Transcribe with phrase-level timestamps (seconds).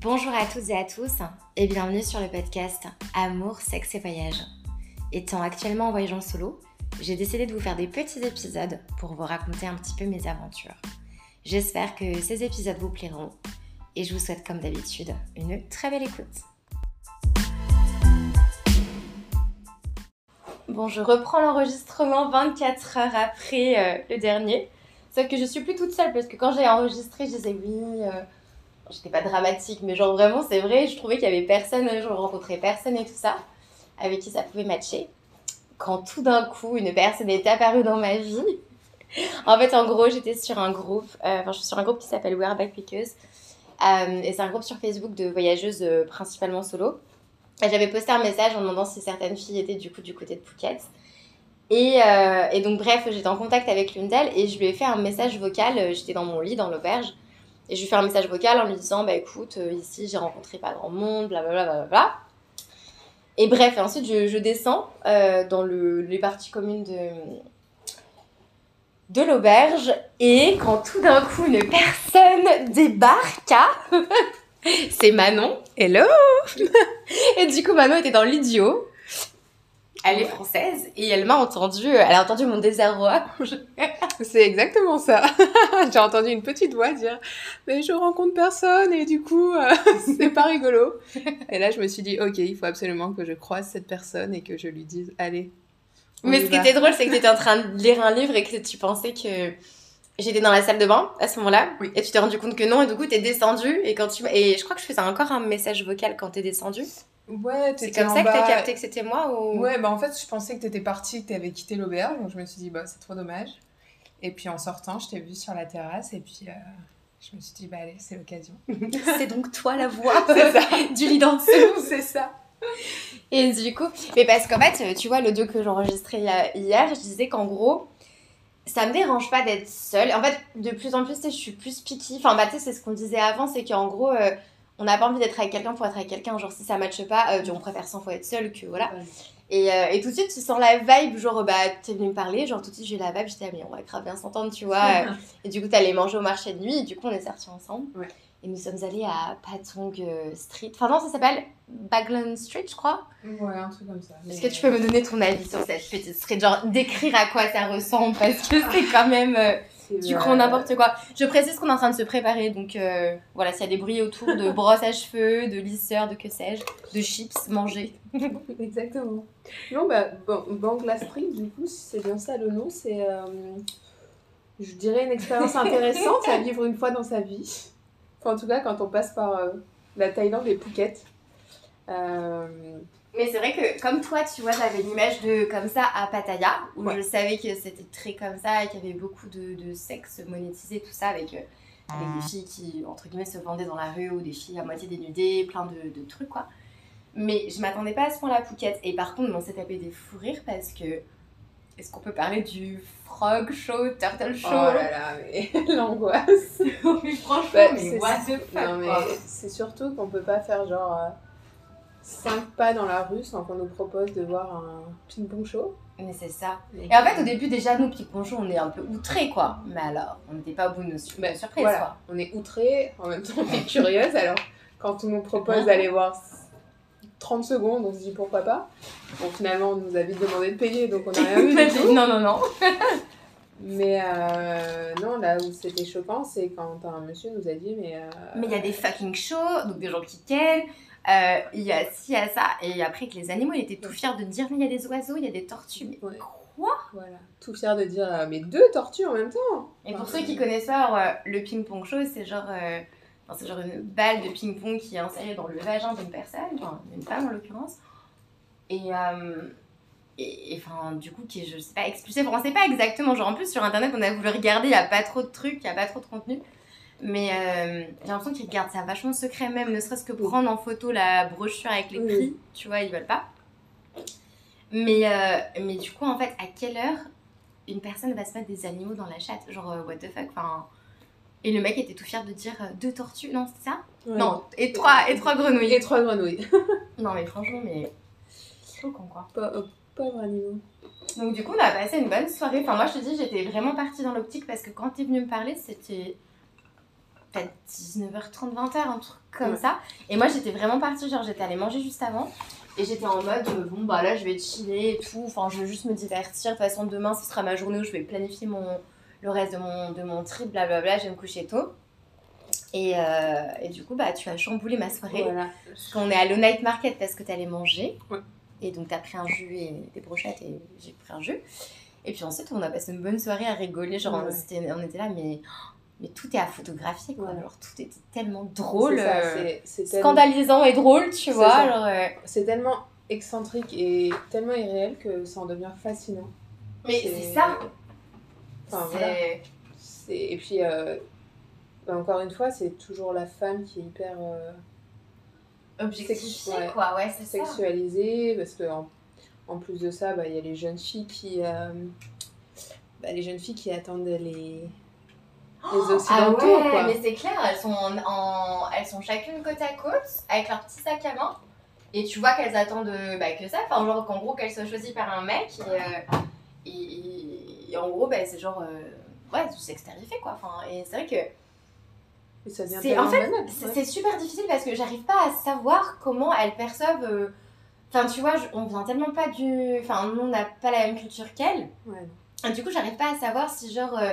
[0.00, 1.10] Bonjour à toutes et à tous
[1.56, 4.46] et bienvenue sur le podcast Amour, sexe et voyage.
[5.10, 6.60] Étant actuellement en voyage en solo,
[7.00, 10.28] j'ai décidé de vous faire des petits épisodes pour vous raconter un petit peu mes
[10.28, 10.76] aventures.
[11.44, 13.30] J'espère que ces épisodes vous plairont
[13.96, 16.26] et je vous souhaite comme d'habitude une très belle écoute.
[20.68, 24.68] Bon, je reprends l'enregistrement 24 heures après euh, le dernier.
[25.10, 28.02] Sauf que je suis plus toute seule parce que quand j'ai enregistré, je disais oui,
[28.02, 28.22] euh,
[28.90, 32.08] j'étais pas dramatique, mais genre vraiment, c'est vrai, je trouvais qu'il y avait personne, je
[32.08, 33.36] rencontrais personne et tout ça,
[33.98, 35.08] avec qui ça pouvait matcher.
[35.76, 38.58] Quand tout d'un coup, une personne est apparue dans ma vie.
[39.46, 41.98] en fait, en gros, j'étais sur un groupe, euh, enfin, je suis sur un groupe
[41.98, 43.08] qui s'appelle We Are Backpackers.
[43.86, 46.98] Euh, et c'est un groupe sur Facebook de voyageuses euh, principalement solo.
[47.60, 50.40] J'avais posté un message en demandant si certaines filles étaient du coup du côté de
[50.40, 50.80] Phuket.
[51.70, 54.96] Et, donc, bref, j'étais en contact avec l'une d'elles et je lui ai fait un
[54.96, 55.92] message vocal.
[55.92, 57.12] J'étais dans mon lit, dans l'auberge.
[57.68, 60.08] Et je lui ai fait un message vocal en lui disant Bah écoute, euh, ici
[60.08, 61.64] j'ai rencontré pas grand monde, blablabla.
[61.64, 62.14] Bla, bla, bla.
[63.36, 67.10] Et bref, et ensuite je, descends euh, dans le, les parties communes de,
[69.10, 69.94] de l'auberge.
[70.18, 73.54] Et quand tout d'un coup une personne débarque,
[74.90, 75.56] c'est Manon.
[75.76, 76.04] Hello
[77.38, 78.88] Et du coup, Manon était dans l'idiot.
[80.04, 83.24] Elle est française et elle m'a entendu, elle a entendu mon désarroi.
[84.20, 85.22] C'est exactement ça.
[85.92, 87.18] J'ai entendu une petite voix dire
[87.66, 89.74] Mais je rencontre personne et du coup, euh,
[90.18, 90.94] c'est pas rigolo.
[91.50, 94.34] Et là, je me suis dit Ok, il faut absolument que je croise cette personne
[94.34, 95.50] et que je lui dise Allez.
[96.24, 98.34] Mais ce qui était drôle, c'est que tu étais en train de lire un livre
[98.34, 99.52] et que tu pensais que
[100.18, 101.70] j'étais dans la salle de bain à ce moment-là.
[101.80, 101.92] Oui.
[101.94, 103.80] Et tu t'es rendu compte que non, et du coup, t'es descendu.
[103.84, 104.24] Et, quand tu...
[104.32, 106.82] et je crois que je faisais encore un message vocal quand t'es descendu.
[107.28, 109.58] Ouais, C'est comme en ça que t'as capté que c'était moi ou...
[109.58, 112.18] Ouais, bah en fait, je pensais que t'étais partie, que t'avais quitté l'auberge.
[112.20, 113.48] Donc je me suis dit Bah, c'est trop dommage.
[114.22, 116.52] Et puis en sortant, je t'ai vue sur la terrasse et puis euh,
[117.20, 118.54] je me suis dit Bah, allez, c'est l'occasion.
[119.18, 120.26] C'est donc toi la voix
[120.96, 121.80] du lit d'en dessous.
[121.86, 122.32] c'est ça.
[123.30, 123.84] Et du coup,
[124.16, 127.86] mais parce qu'en fait, tu vois, l'audio que j'enregistrais hier- hier, je disais qu'en gros,
[128.66, 130.12] ça me dérange pas d'être seule.
[130.12, 132.16] En fait, de plus en plus, tu sais, je suis plus picky.
[132.16, 134.30] Enfin, bah, tu sais, c'est ce qu'on disait avant, c'est qu'en gros, euh,
[134.78, 136.38] on n'a pas envie d'être avec quelqu'un pour être avec quelqu'un.
[136.38, 138.90] Genre, si ça matche pas, euh, on préfère 100 fois être seule que voilà.
[138.94, 139.04] Ouais.
[139.50, 142.12] Et, euh, et tout de suite, tu sens la vibe, genre, bah, t'es venu me
[142.12, 144.14] parler, genre, tout de suite, j'ai la vibe, j'étais, ah, mais on va grave bien
[144.14, 145.06] s'entendre, tu vois.
[145.06, 145.12] euh,
[145.42, 147.48] et du coup, t'allais manger au marché de nuit, et du coup, on est sortis
[147.48, 147.86] ensemble.
[147.98, 148.08] Ouais.
[148.42, 150.70] Et nous sommes allés à Patong euh, Street.
[150.74, 153.04] Enfin, non, ça s'appelle Baglan Street, je crois.
[153.24, 154.14] Ouais, un truc comme ça.
[154.30, 156.38] Est-ce que tu peux me donner ton avis sur cette petite street?
[156.38, 159.34] Genre, décrire à quoi ça ressemble, parce que c'est quand même
[159.90, 160.94] du euh, grand n'importe quoi.
[161.18, 163.68] Je précise qu'on est en train de se préparer, donc euh, voilà, s'il y a
[163.68, 166.62] des bruits autour de brosse à cheveux, de lisseur, de que sais-je,
[166.96, 167.94] de chips mangés.
[168.60, 169.24] Exactement.
[169.72, 173.26] Non, bah, bon, du coup, si c'est bien ça le nom, c'est, euh,
[174.60, 177.70] je dirais, une expérience intéressante à vivre une fois dans sa vie.
[178.20, 179.48] Enfin, en tout cas, quand on passe par euh,
[179.96, 181.04] la Thaïlande et Phuket.
[183.18, 186.06] Euh, Mais c'est vrai que, comme toi, tu vois, j'avais l'image de comme ça à
[186.06, 186.96] Pattaya, où Ouais.
[186.96, 190.20] je savais que c'était très comme ça et qu'il y avait beaucoup de, de sexe
[190.26, 191.38] monétisé, tout ça, avec, euh,
[191.88, 194.64] avec des filles qui, entre guillemets, se vendaient dans la rue ou des filles à
[194.64, 196.46] moitié dénudées, plein de, de trucs, quoi.
[197.14, 198.78] Mais je m'attendais pas à ce point-là Phuket.
[198.84, 201.00] Et par contre, on s'est tapé des fous rires parce que.
[201.76, 204.48] Est-ce qu'on peut parler du frog show, turtle show?
[204.50, 206.60] Oh là là, mais l'angoisse.
[207.04, 211.10] Mais franchement, Bah, mais c'est- what the fuck, c'est surtout qu'on peut pas faire genre
[212.02, 215.74] 5 pas dans la rue sans qu'on nous propose de voir un ping-pong show.
[215.98, 216.58] Mais c'est ça.
[216.80, 219.58] Et en fait, au début, déjà, nous, Pic Ponchon, on est un peu outrés, quoi.
[219.66, 221.78] Mais alors, on n'était pas au bout de nos su- Bah, surprises, voilà.
[221.78, 221.96] quoi.
[222.08, 224.36] on est outrés, en même temps on est curieuse, alors
[224.78, 226.16] quand on nous propose d'aller voir
[227.18, 228.68] 30 secondes, on se dit pourquoi pas.
[229.20, 231.76] Bon, finalement, on nous a vite demandé de payer, donc on n'a rien vu du
[231.78, 231.92] tout.
[231.92, 232.38] non, non, non.
[233.60, 237.96] Mais euh, non, là où c'était choquant, c'est quand un monsieur nous a dit, mais...
[237.96, 240.62] euh, Mais il y a des fucking shows, donc des gens qui kennent.
[241.08, 242.46] Euh, Il y a ci, il y a ça.
[242.62, 244.78] Et après, que les animaux, il était tout fier de dire, mais il y a
[244.78, 245.86] des oiseaux, il y a des tortues.
[245.86, 246.16] Mais Ouais.
[246.56, 246.76] quoi?
[246.92, 250.36] Voilà, tout fier de dire, mais deux tortues en même temps Et pour ceux qui
[250.36, 252.80] connaissent pas, euh, le ping-pong show, c'est genre, euh,
[253.28, 256.80] enfin, genre une balle de ping-pong qui est insérée dans le vagin d'une personne, enfin,
[256.90, 257.76] d'une femme en l'occurrence.
[258.70, 259.42] Et, euh,
[260.18, 262.26] et, enfin, du coup, qui est, je sais pas, expulsé.
[262.26, 263.14] Enfin, on sait pas exactement.
[263.14, 265.28] Genre, en plus, sur internet, on a voulu regarder, il y a pas trop de
[265.28, 266.40] trucs, il y a pas trop de contenu.
[267.00, 270.56] Mais euh, j'ai l'impression qu'ils gardent ça vachement secret, même ne serait-ce que prendre en
[270.56, 272.06] photo la brochure avec les Oui.
[272.16, 273.24] prix, tu vois, ils veulent pas.
[274.72, 276.98] Mais, euh, mais du coup, en fait, à quelle heure
[277.68, 279.40] une personne va se mettre des animaux dans la chatte?
[279.48, 280.66] Genre, euh, what the fuck enfin,
[281.44, 283.78] Et le mec était tout fier de dire deux tortues, non, c'est ça?
[284.06, 284.18] Ouais.
[284.18, 285.72] Non, et trois, et trois grenouilles.
[285.74, 286.46] Et trois grenouilles.
[286.98, 287.92] Non, mais franchement, mais.
[288.80, 289.28] Choquant, quoi.
[289.32, 289.62] Pa- euh,
[289.94, 290.58] Pauvres animaux.
[291.16, 292.58] Donc, du coup, on a passé une bonne soirée.
[292.62, 295.20] Enfin, moi, je te dis, j'étais vraiment partie dans l'optique parce que quand t'es venu
[295.20, 296.16] me parler, c'était
[297.32, 299.56] peut-être 19h30, 20h, un truc comme Ouais.
[299.56, 299.78] ça.
[300.08, 302.30] Et moi, j'étais vraiment partie, genre, j'étais allée manger juste avant.
[302.76, 305.24] Et j'étais en mode, euh, bon, bah là, je vais chiller et tout.
[305.26, 306.52] Enfin, je veux juste me divertir.
[306.52, 308.78] De toute façon, demain, ce sera ma journée où je vais planifier mon,
[309.20, 310.98] le reste de mon, de mon trip, blablabla.
[310.98, 311.72] Je vais me coucher tôt.
[312.72, 315.22] Et, euh, et du coup, bah, tu as chamboulé ma soirée.
[315.24, 315.48] Voilà.
[315.66, 317.98] Parce qu'on est à night market parce que t'allais manger.
[318.10, 318.18] Ouais.
[318.60, 321.38] Et donc t'as pris un jus et des brochettes et j'ai pris un jus.
[322.04, 323.98] Et puis ensuite on a passé une bonne soirée à rigoler.
[323.98, 325.40] Genre on, c'était- on était là mais,
[326.00, 327.30] mais tout est à photographier quoi.
[327.32, 327.40] Ouais.
[327.40, 328.98] Genre tout était tellement drôle.
[328.98, 329.52] Ça, euh,
[329.84, 331.86] scandalisant et drôle tu vois.
[331.88, 332.76] euh, C'est tellement
[333.10, 336.28] excentrique et tellement irréel que ça en devient fascinant.
[336.86, 337.58] Mais c'est ça.
[338.66, 339.08] Enfin, voilà.
[340.10, 340.96] Et puis, euh,
[341.86, 344.16] bah, encore une fois, c'est toujours la femme qui est hyper
[345.80, 346.70] Objectifié Ouais.
[346.72, 346.94] quoi.
[346.96, 347.44] Ouais c'est ça.
[347.44, 348.88] sexualisée, parce que en,
[349.46, 351.40] en plus de ça, bah, il y a les jeunes filles qui...
[351.40, 354.68] bah, les jeunes filles qui attendent les,
[355.64, 356.82] les Ah occidentaux, ouais, quoi.
[356.84, 360.60] mais c'est clair, elles sont, en, en- elles sont chacune côte à côte avec leur
[360.64, 361.36] petit sac à main.
[361.94, 364.66] Et tu vois qu'elles attendent euh, bah, que ça, enfin, genre qu'en gros qu'elles soient
[364.66, 365.50] choisies par un mec.
[365.58, 366.16] Et, euh,
[366.66, 368.62] et- et- et en gros, bah, c'est genre.
[368.62, 368.82] euh,
[369.32, 370.38] ouais, c'est terrifié quoi.
[370.42, 371.16] Enfin, et c'est vrai que
[372.50, 373.84] C'est- en fait, c'est ouais.
[373.84, 377.04] super difficile parce que j'arrive pas à savoir comment elles perçoivent.
[377.04, 377.28] euh,
[377.92, 379.78] Enfin, tu vois, on vient tellement pas du.
[379.80, 381.68] Enfin, nous, on n'a pas la même culture qu'elles.
[381.86, 382.06] Ouais.
[382.46, 383.96] Et du coup, j'arrive pas à savoir si, genre.
[383.98, 384.12] euh,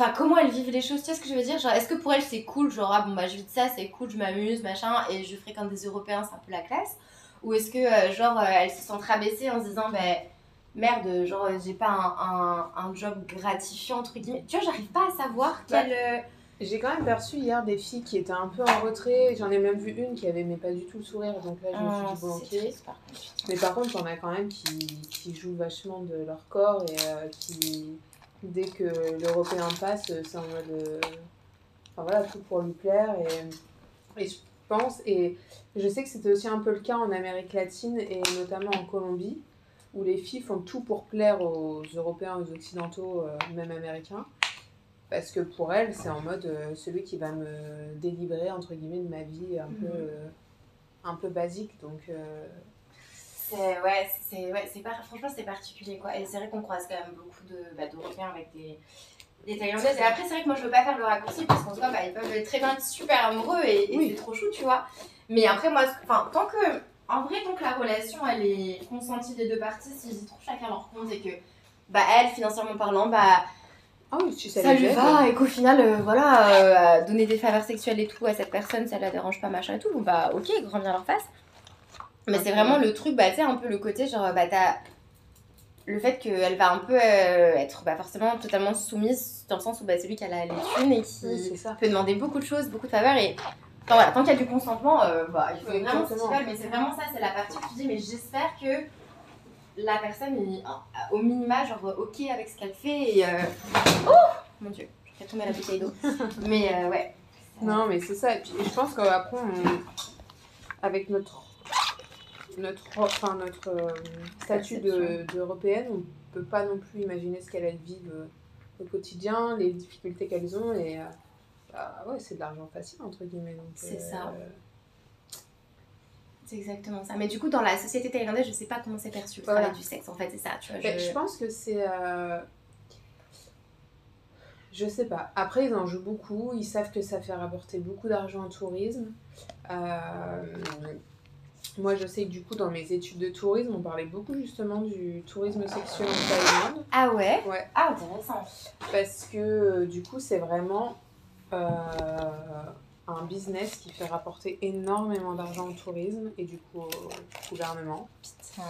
[0.00, 1.58] Enfin, comment elles vivent les choses, tu vois ce que je veux dire?
[1.58, 3.68] Genre, est-ce que pour elles c'est cool, genre, ah bon, bah je vis de ça,
[3.74, 6.96] c'est cool, je m'amuse, machin, et je fréquente des Européens, c'est un peu la classe?
[7.42, 9.98] Ou est-ce que, euh, genre, euh, elles se sentent rabaissées en se disant, bah
[10.76, 14.44] merde, genre, j'ai pas un, un, un job gratifiant, entre guillemets?
[14.46, 15.92] Tu vois, j'arrive pas à savoir Bah, quel.
[15.92, 16.18] euh,
[16.60, 19.34] J'ai quand même perçu hier des filles qui étaient un peu en retrait.
[19.36, 21.34] J'en ai même vu une qui avait mais pas du tout le sourire.
[21.40, 22.46] Donc là, je me ah, suis dit, bon, ok.
[22.46, 23.20] triste, par contre.
[23.48, 24.78] Mais par contre, t'en as quand même qui,
[25.10, 27.98] qui jouent vachement de leur corps et euh, qui,
[28.42, 28.84] dès que
[29.20, 30.70] l'Européen passe, c'est en mode.
[30.70, 31.00] euh,
[31.96, 33.16] Enfin voilà, tout pour lui plaire.
[34.16, 34.36] Et, et je
[34.68, 35.36] pense, et
[35.74, 38.84] je sais que c'était aussi un peu le cas en Amérique latine et notamment en
[38.84, 39.42] Colombie,
[39.94, 44.24] où les filles font tout pour plaire aux Européens, aux Occidentaux, euh, même Américains.
[45.10, 49.00] Parce que pour elles, c'est en mode euh, celui qui va me délivrer, entre guillemets,
[49.00, 49.92] de ma vie un, peu, Mhm.
[49.94, 50.28] euh,
[51.02, 51.72] un peu basique.
[51.80, 52.00] Donc.
[53.48, 56.16] C'est ouais, c'est ouais, c'est pas franchement c'est particulier quoi.
[56.16, 58.78] Et c'est vrai qu'on croise quand même beaucoup de bah, d'Européens avec des
[59.46, 59.96] des Thaïlandaises.
[59.98, 61.88] Et après c'est vrai que moi je veux pas faire le raccourci parce qu'en soi
[61.90, 64.08] bah, ils peuvent être très bien super amoureux et, et Oui.
[64.10, 64.84] c'est trop chou tu vois.
[65.28, 69.34] Mais après moi enfin tant que en vrai tant que la relation elle est consentie
[69.34, 71.30] des deux parties, si ils y trouvent chacun leur compte et que
[71.88, 73.44] bah elle financièrement parlant bah
[74.12, 77.38] Ah oui, si ça, ça lui va et qu'au final euh, voilà euh, donner des
[77.38, 80.30] faveurs sexuelles et tout à cette personne ça la dérange pas machin et tout bah
[80.34, 81.24] ok grand bien leur face
[82.28, 84.76] mais c'est vraiment le truc bah tu sais un peu le côté genre bah t'as
[85.86, 89.80] le fait qu'elle va un peu euh, être bah, forcément totalement soumise dans le sens
[89.80, 92.38] où bah, c'est lui qui a la, les thunes et qui Oui, peut demander beaucoup
[92.38, 93.34] de choses beaucoup de faveurs et
[93.84, 96.12] enfin, voilà tant qu'il y a du consentement euh, bah, il faut Oui, vraiment ce
[96.12, 96.36] qu'ils exactement.
[96.38, 98.84] veulent mais c'est vraiment ça c'est la partie où tu dis mais j'espère que
[99.78, 103.28] la personne est euh, au minima genre ok avec ce qu'elle fait et euh,
[104.08, 104.12] oh
[104.60, 104.88] mon dieu
[105.18, 105.92] je vais tomber la bouteille d'eau.
[106.46, 107.12] Mais euh, ouais.
[107.60, 108.36] Non, mais c'est ça.
[108.36, 110.86] Et puis je pense qu'après, on...
[110.86, 111.42] avec notre,
[112.58, 113.88] notre, enfin, notre euh,
[114.42, 116.02] statut de- d'européenne, on
[116.32, 118.26] peut pas non plus imaginer ce qu'elles vivent euh,
[118.80, 120.72] au quotidien, les difficultés qu'elles ont.
[120.74, 121.04] Et euh,
[121.72, 123.56] bah, ouais, c'est de l'argent facile, entre guillemets.
[123.74, 124.34] C'est euh, ça.
[126.46, 129.10] c'est exactement ça mais du coup dans la société thaïlandaise je sais pas comment c'est
[129.10, 129.60] perçu le Voilà.
[129.60, 131.86] travail du sexe en fait c'est ça tu vois Ben, je- je pense que c'est.
[131.86, 132.38] euh,
[134.72, 135.30] Je sais pas.
[135.34, 136.52] Après, ils en jouent beaucoup.
[136.54, 139.12] Ils savent que ça fait rapporter beaucoup d'argent au tourisme.
[139.70, 140.42] Euh,
[141.78, 144.82] Moi, je sais que du coup, dans mes études de tourisme, on parlait beaucoup justement
[144.82, 146.84] du tourisme sexuel en Thaïlande.
[146.90, 147.66] ah ouais Ouais.
[147.74, 148.44] ah intéressant
[148.92, 150.96] Parce que euh, du coup, c'est vraiment
[151.52, 151.68] euh,
[153.06, 156.88] un business qui fait rapporter énormément d'argent au tourisme et du coup au
[157.50, 158.08] gouvernement.
[158.22, 158.62] putain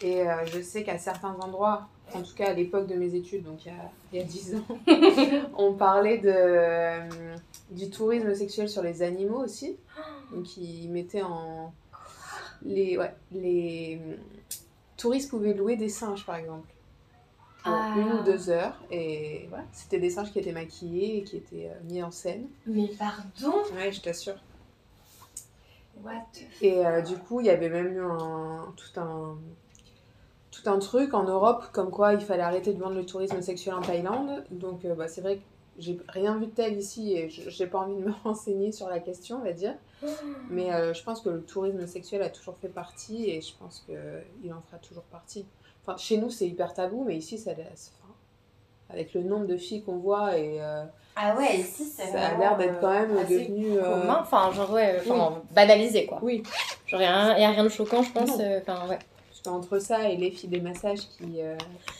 [0.00, 3.44] Et euh, je sais qu'à certains endroits, en tout cas à l'époque de mes études,
[3.44, 4.78] donc il y a, il y a 10 ans,
[5.58, 7.02] on parlait de,
[7.70, 9.76] du tourisme sexuel sur les animaux aussi.
[10.32, 11.72] Donc ils mettaient en...
[12.64, 14.16] Les, ouais, les euh,
[14.96, 16.68] touristes pouvaient louer des singes par exemple.
[17.62, 17.94] Pour Ah.
[17.96, 18.78] une ou deux heures.
[18.90, 22.46] Et voilà, c'était des singes qui étaient maquillés et qui étaient euh, mis en scène.
[22.66, 23.56] mais pardon?
[23.74, 24.36] Ouais, je t'assure.
[26.02, 29.36] what the Et euh, du coup, il y avait même eu un, tout, un,
[30.50, 33.74] tout un truc en Europe comme quoi il fallait arrêter de vendre le tourisme sexuel
[33.74, 34.44] en Thaïlande.
[34.50, 35.42] Donc, euh, bah, c'est vrai que
[35.78, 38.88] j'ai rien vu de tel ici et je j'ai pas envie de me renseigner sur
[38.88, 39.74] la question, on va dire.
[40.50, 43.84] Mais euh, je pense que le tourisme sexuel a toujours fait partie et je pense
[43.86, 45.44] qu'il en fera toujours partie.
[45.86, 48.14] Enfin, chez nous, c'est hyper tabou, mais ici, ça, enfin,
[48.90, 50.84] avec le nombre de filles qu'on voit et euh,
[51.16, 53.78] Ah ouais, ici, c'est ça a l'air d'être quand euh, même assez devenu.
[53.78, 54.18] euh, commun.
[54.22, 56.18] Enfin, genre, ouais, enfin, banalisé, quoi.
[56.22, 56.42] Oui,
[56.86, 58.30] Genre, il n'y a, rien- y a rien de choquant, je pense.
[58.40, 58.98] Euh, Enfin, ouais.
[59.44, 61.40] qu'entre ça et les filles des massages qui.
[61.42, 61.56] euh,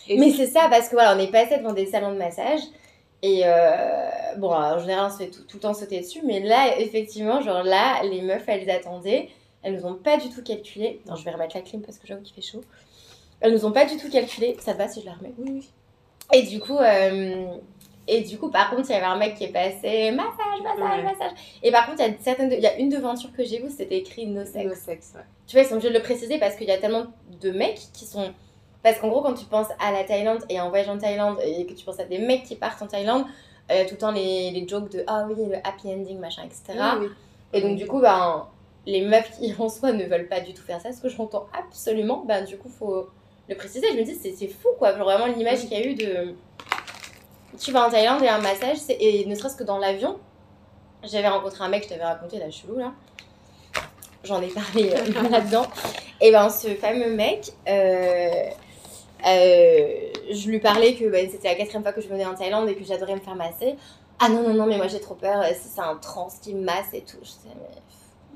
[0.08, 2.60] Mais c'est ça, parce que voilà, on est passé devant des salons de massage.
[3.26, 6.20] Et euh, bon, en général, on se fait tout, tout le temps sauter dessus.
[6.26, 9.30] Mais là, effectivement, genre là, les meufs, elles attendaient.
[9.62, 11.00] Elles nous ont pas du tout calculé.
[11.08, 12.60] Non, je vais remettre la clim parce que j'avoue qu'il fait chaud.
[13.40, 14.56] Elles nous ont pas du tout calculé.
[14.60, 15.32] Ça va si je la remets?
[15.38, 15.70] Oui, oui.
[16.34, 17.46] Et du coup, euh,
[18.06, 20.98] et du coup, par contre, il y avait un mec qui est passé massage, massage,
[20.98, 21.02] Ouais.
[21.04, 21.32] massage.
[21.62, 23.70] Et par contre, il y a certaines, il y a une devanture que j'ai vue,
[23.74, 24.66] c'était écrit no sex.
[24.66, 25.22] No sexe, ouais.
[25.46, 27.06] Tu vois, ils sont obligés de le préciser parce qu'il y a tellement
[27.40, 28.34] de mecs qui sont.
[28.84, 31.38] Parce qu'en gros, quand tu penses à la Thaïlande et à un voyage en Thaïlande
[31.42, 33.24] et que tu penses à des mecs qui partent en Thaïlande,
[33.70, 35.88] euh, il y a tout le temps les, les jokes de ah oui, le happy
[35.88, 36.62] ending, machin, etc.
[36.68, 37.08] Oui, oui.
[37.54, 38.46] Et donc, du coup, ben,
[38.84, 41.46] les meufs qui en soi ne veulent pas du tout faire ça, ce que j'entends
[41.58, 43.08] absolument, ben, du coup, faut
[43.48, 43.86] le préciser.
[43.90, 44.94] Je me dis, c'est fou, quoi.
[44.94, 46.34] Genre, vraiment, l'image qu'il y a eu de.
[47.58, 50.18] Tu vas en Thaïlande et un massage, et ne serait-ce que dans l'avion,
[51.04, 52.92] j'avais rencontré un mec, je t'avais raconté, là, chelou, là.
[54.24, 55.66] J'en ai parlé euh, là-dedans.
[56.20, 58.50] Et ben, ce fameux mec, euh,
[59.24, 62.74] je lui parlais que ben, c'était la quatrième fois que je venais en Thaïlande et
[62.76, 63.76] que j'adorais me faire masser.
[64.20, 66.54] Ah non, non, non, mais moi j'ai trop peur, euh, si c'est un trans qui
[66.54, 67.16] me masse et tout.
[67.22, 67.82] Je disais, mais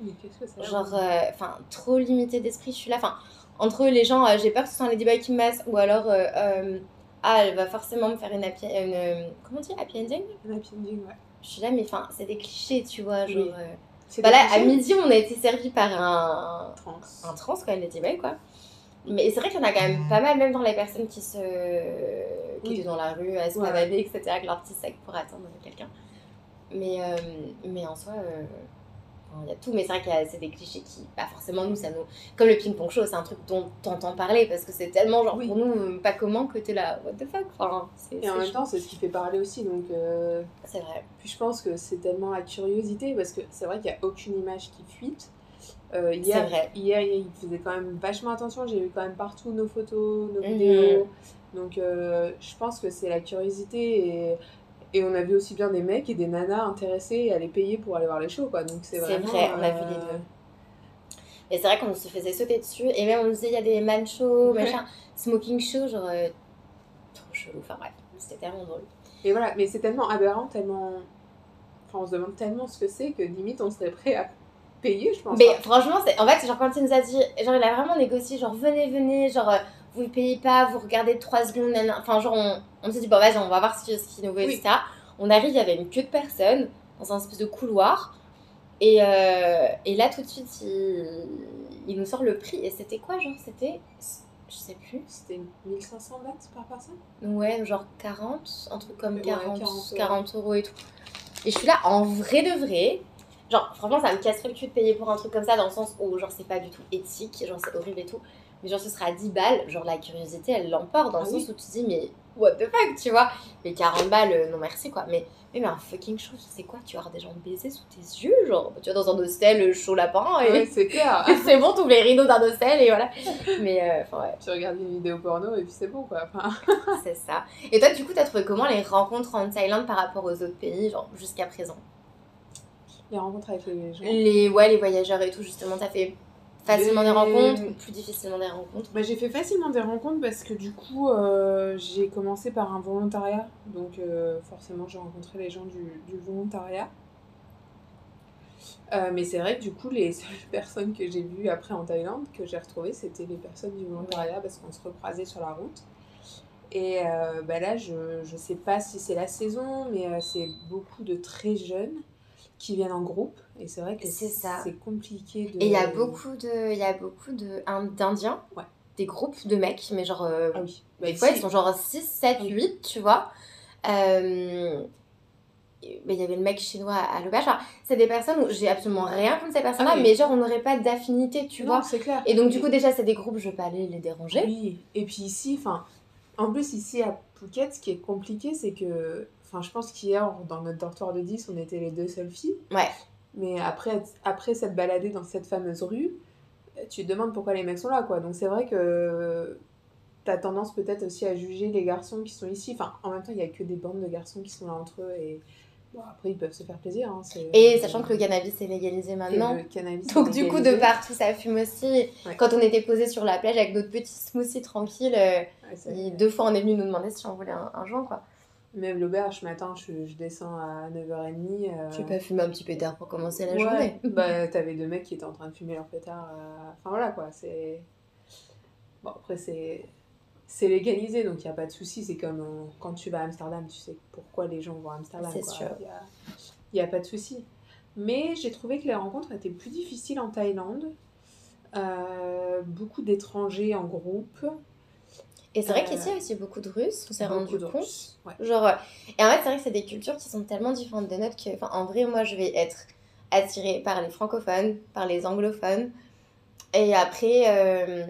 [0.02, 2.96] Mais qu'est-ce que ça genre, euh, enfin, trop limité d'esprit, je suis là.
[2.96, 3.14] Enfin,
[3.58, 5.76] entre les gens, euh, j'ai peur que ce soit un ladyboy qui me masse ou
[5.76, 6.78] alors, euh, euh,
[7.22, 10.22] ah, elle va forcément me faire une happy, une, euh, comment on dit, happy ending?
[10.48, 11.14] Un happy ending, ouais.
[11.42, 13.44] Je suis là, mais enfin, c'est des clichés, tu vois, genre.
[13.44, 13.50] Oui.
[13.56, 13.74] euh,
[14.08, 17.00] C'est Bah là, à midi, on a été servi par un, trans.
[17.24, 18.34] un trans, quoi, une ladyboy, quoi.
[19.06, 21.06] Mais c'est vrai qu'il y en a quand même pas mal, même dans les personnes
[21.06, 21.38] qui se.
[22.62, 22.74] qui Oui.
[22.74, 23.68] étaient dans la rue, à se Ouais.
[23.68, 25.88] pavaner, etc., avec leur petit sac pour attendre quelqu'un.
[26.74, 27.16] Mais, euh,
[27.64, 28.42] mais en soi, euh,
[29.44, 29.72] il y a tout.
[29.72, 32.04] Mais c'est vrai qu'il y a c'est des clichés qui, pas forcément nous, ça nous.
[32.36, 35.36] Comme le ping-pong show, c'est un truc dont t'entends parler parce que c'est tellement, genre,
[35.38, 35.46] Oui.
[35.46, 37.46] pour nous, euh, pas comment que t'es là, what the fuck.
[37.58, 37.88] Enfin,
[38.20, 39.62] Et en même temps, c'est ce qui fait parler aussi.
[39.64, 41.04] Donc, euh, C'est vrai.
[41.20, 44.04] puis je pense que c'est tellement la curiosité parce que c'est vrai qu'il n'y a
[44.04, 45.30] aucune image qui fuite.
[45.94, 46.70] Euh, hier, vrai.
[46.74, 48.66] hier, il faisait quand même vachement attention.
[48.66, 50.58] J'ai vu quand même partout nos photos, nos Mhm.
[50.58, 51.08] vidéos.
[51.54, 54.36] Donc, euh, je pense que c'est la curiosité et,
[54.92, 57.78] et on a vu aussi bien des mecs et des nanas intéressés à les payer
[57.78, 58.46] pour aller voir les shows.
[58.48, 58.64] Quoi.
[58.64, 60.20] Donc, c'est vrai, on a vu les deux.
[61.50, 62.84] Et c'est vrai qu'on se faisait sauter dessus.
[62.94, 64.64] Et même on nous disait, il y a des man shows, Ouais.
[64.64, 64.84] machin,
[65.16, 66.06] smoking show, genre.
[66.06, 66.28] euh,
[67.14, 67.60] trop chelou.
[67.60, 68.82] Enfin bref, c'était tellement drôle.
[69.24, 70.92] Et voilà, mais c'est tellement aberrant, tellement.
[71.88, 74.28] Enfin, on se demande tellement ce que c'est que limite on serait prêt à
[74.80, 75.38] payer, je pense.
[75.38, 77.74] Mais Enfin, franchement, c'est en fait, genre quand il nous a dit, genre il a
[77.74, 79.58] vraiment négocié, genre venez, venez, genre euh,
[79.94, 81.98] vous ne payez pas, vous regardez 3 secondes, nanana.
[82.00, 84.32] enfin genre on, on s'est dit, bon vas-y, on va voir ce qui- qu'il nous
[84.34, 84.54] veut, Oui.
[84.54, 84.74] etc.
[85.18, 86.68] On arrive, il y avait une queue de personnes
[87.00, 88.14] dans un espèce de couloir.
[88.80, 91.26] Et, euh, et là, tout de suite, il,
[91.88, 92.58] il nous sort le prix.
[92.64, 93.80] Et c'était quoi, genre C'était,
[94.48, 95.02] je sais plus.
[95.08, 96.94] C'était 1500 bahts par personne?
[97.22, 100.38] Ouais, genre 40, un truc comme Ouais, 40, 40 40, euros.
[100.44, 100.72] euros et tout.
[101.44, 103.00] Et je suis là, en vrai de vrai,
[103.50, 105.64] genre franchement ça me casserait le cul de payer pour un truc comme ça dans
[105.66, 108.20] le sens où genre c'est pas du tout éthique, genre c'est horrible et tout.
[108.62, 111.30] Mais genre ce sera à 10 balles, genre la curiosité elle l'emporte dans le Ah
[111.30, 111.46] sens oui.
[111.48, 113.30] où tu te dis mais what the fuck, tu vois.
[113.64, 115.04] Mais 40 balles, euh, non merci quoi.
[115.08, 115.24] Mais,
[115.54, 118.00] mais, mais un fucking show, c'est quoi Tu vas avoir des gens baisés sous tes
[118.24, 121.24] yeux, genre tu vas dans un hostel euh, chaud lapin et Ouais, c'est clair.
[121.44, 123.08] c'est bon, t'ouvres les rideaux d'un hostel et voilà.
[123.60, 124.34] Mais euh, enfin ouais.
[124.44, 126.28] tu regardes une vidéo porno et puis c'est bon quoi.
[127.04, 127.44] C'est ça.
[127.72, 130.58] Et toi, du coup, t'as trouvé comment les rencontres en Thaïlande par rapport aux autres
[130.60, 131.76] pays, genre jusqu'à présent?
[133.10, 134.04] Les rencontres avec les gens.
[134.04, 136.14] Les, ouais, les voyageurs et tout, justement, t'as fait
[136.68, 140.44] facilement des rencontres ou plus difficilement des rencontres Bah, j'ai fait facilement des rencontres parce
[140.44, 143.48] que du coup euh, j'ai commencé par un volontariat.
[143.74, 146.88] Donc euh, forcément j'ai rencontré les gens du, du volontariat.
[148.92, 151.84] Euh, mais c'est vrai que du coup les seules personnes que j'ai vues après en
[151.84, 155.52] Thaïlande, que j'ai retrouvées, c'était les personnes du volontariat parce qu'on se recroisait sur la
[155.52, 155.82] route.
[156.70, 156.98] Et
[157.46, 161.56] bah là je, je sais pas si c'est la saison, mais c'est beaucoup de très
[161.56, 161.94] jeunes
[162.58, 163.38] qui viennent en groupe.
[163.60, 165.62] Et c'est vrai que C'est compliqué de...
[165.62, 167.62] Et il y a beaucoup de, il y a beaucoup de,
[167.96, 168.64] d'Indiens, Ouais.
[168.96, 170.82] des groupes de mecs, mais genre, euh, Ah oui.
[171.00, 172.48] Bah, des fois, ici- ils sont genre 6, 7, Oui.
[172.50, 173.30] 8, tu vois.
[173.88, 174.82] Euh,
[176.04, 177.46] mais il y avait le mec chinois à l'auberge.
[177.84, 180.02] C'est des personnes où j'ai absolument rien contre ces personnes-là, Ah oui.
[180.02, 181.82] mais genre, on n'aurait pas d'affinité, tu Non, vois.
[181.82, 182.22] c'est clair.
[182.26, 184.42] Et donc, du coup, déjà, c'est des groupes, je vais pas aller les déranger.
[184.44, 185.84] Oui, et puis ici, enfin,
[186.36, 190.32] en plus ici à Phuket, ce qui est compliqué, c'est que, enfin, je pense qu'hier,
[190.48, 192.56] dans notre dortoir de 10, on était les deux seules filles.
[192.70, 192.88] Ouais.
[193.34, 196.12] Mais après, après s'être baladé dans cette fameuse rue,
[196.90, 198.20] tu te demandes pourquoi les mecs sont là, quoi.
[198.20, 199.58] Donc c'est vrai que
[200.24, 202.72] t'as tendance peut-être aussi à juger les garçons qui sont ici.
[202.78, 204.74] Enfin, en même temps, il y a que des bandes de garçons qui sont là
[204.74, 205.40] entre eux et
[205.94, 207.10] bon, après, ils peuvent se faire plaisir.
[207.10, 209.54] Hein, Et sachant que le cannabis est légalisé Et maintenant.
[209.54, 211.86] le cannabis Donc du coup, de partout, ça fume aussi.
[212.26, 212.36] Ouais.
[212.36, 216.46] Quand on était posé sur la plage avec notre petit smoothie tranquille, Ouais, deux fois
[216.46, 218.22] on est venu nous demander si on voulait un, un joint, quoi.
[218.78, 221.70] Même l'auberge, ce matin, je, je descends à 9h30.
[221.70, 224.00] euh, Tu peux pas fumer un petit pétard pour commencer la ouais, journée?
[224.04, 226.30] Bah, t'avais deux mecs qui étaient en train de fumer leur pétard.
[226.32, 227.82] euh, Enfin, voilà, quoi, c'est...
[229.02, 229.84] Bon, après, c'est...
[230.46, 232.02] C'est légalisé, donc il n'y a pas de souci.
[232.04, 234.94] C'est comme euh, quand tu vas à Amsterdam, tu sais pourquoi les gens vont à
[234.94, 235.30] Amsterdam.
[235.32, 235.68] C'est sûr.
[236.72, 237.44] Il n'y a pas de souci.
[237.96, 240.90] Mais j'ai trouvé que les rencontres étaient plus difficiles en Thaïlande.
[241.76, 244.46] Euh, beaucoup d'étrangers en groupe.
[245.54, 247.58] Et c'est vrai Euh, qu'ici, il y a aussi beaucoup de Russes, on s'est rendu
[247.58, 247.82] de compte.
[247.82, 248.34] Russes, ouais.
[248.46, 248.68] Genre,
[249.18, 251.36] et en fait, c'est vrai que c'est des cultures qui sont tellement différentes des nôtres
[251.36, 252.76] que, en vrai, moi, je vais être
[253.30, 255.90] attirée par les francophones, par les anglophones,
[256.74, 258.06] et après, euh,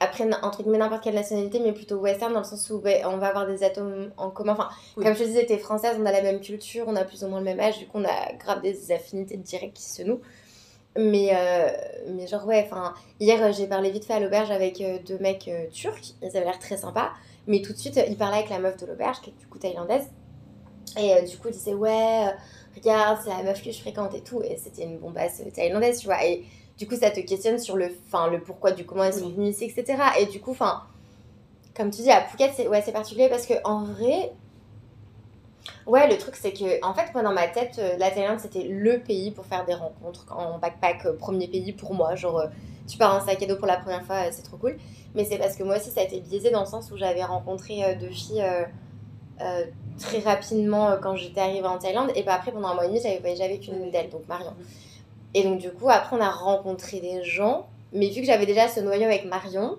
[0.00, 3.16] après entre guillemets, n'importe quelle nationalité, mais plutôt western, dans le sens où ouais, on
[3.16, 4.52] va avoir des atomes en commun.
[4.52, 5.04] Enfin, Oui.
[5.04, 7.28] comme je te disais, t'es française, on a la même culture, on a plus ou
[7.28, 10.20] moins le même âge, du coup, on a grave des affinités directes qui se nouent.
[10.98, 11.68] Mais, euh,
[12.08, 15.18] mais genre, ouais, enfin, hier, euh, j'ai parlé vite fait à l'auberge avec euh, deux
[15.18, 17.10] mecs euh, turcs, ils avaient l'air très sympas.
[17.46, 19.46] Mais tout de suite, euh, il parlait avec la meuf de l'auberge, qui est du
[19.46, 20.08] coup thaïlandaise.
[20.98, 22.26] Et euh, du coup, il disait, ouais,
[22.74, 24.42] regarde, c'est la meuf que je fréquente et tout.
[24.42, 26.24] Et c'était une bombasse thaïlandaise, tu vois.
[26.24, 26.44] Et
[26.78, 29.34] du coup, ça te questionne sur le, fin, le pourquoi du comment elles sont Oui.
[29.34, 29.98] venues ici, etc.
[30.20, 30.82] Et du coup, enfin,
[31.76, 34.32] comme tu dis, à Phuket, c'est ouais, c'est particulier parce que en vrai,
[35.86, 38.64] ouais, le truc, c'est que, en fait, moi, dans ma tête, euh, la Thaïlande, c'était
[38.64, 42.14] le pays pour faire des rencontres en backpack, euh, premier pays pour moi.
[42.14, 42.46] Genre, euh,
[42.88, 44.76] tu pars en sac à dos pour la première fois, c'est trop cool.
[45.14, 47.24] Mais c'est parce que moi aussi, ça a été biaisé dans le sens où j'avais
[47.24, 48.44] rencontré deux filles
[49.98, 52.12] très rapidement quand j'étais arrivée en Thaïlande.
[52.14, 54.52] Et bah, après, pendant un mois et demi, j'avais voyagé avec une d'elles, donc Marion.
[55.34, 57.66] Et donc, du coup, après, on a rencontré des gens.
[57.92, 59.78] Mais vu que j'avais déjà ce noyau avec Marion,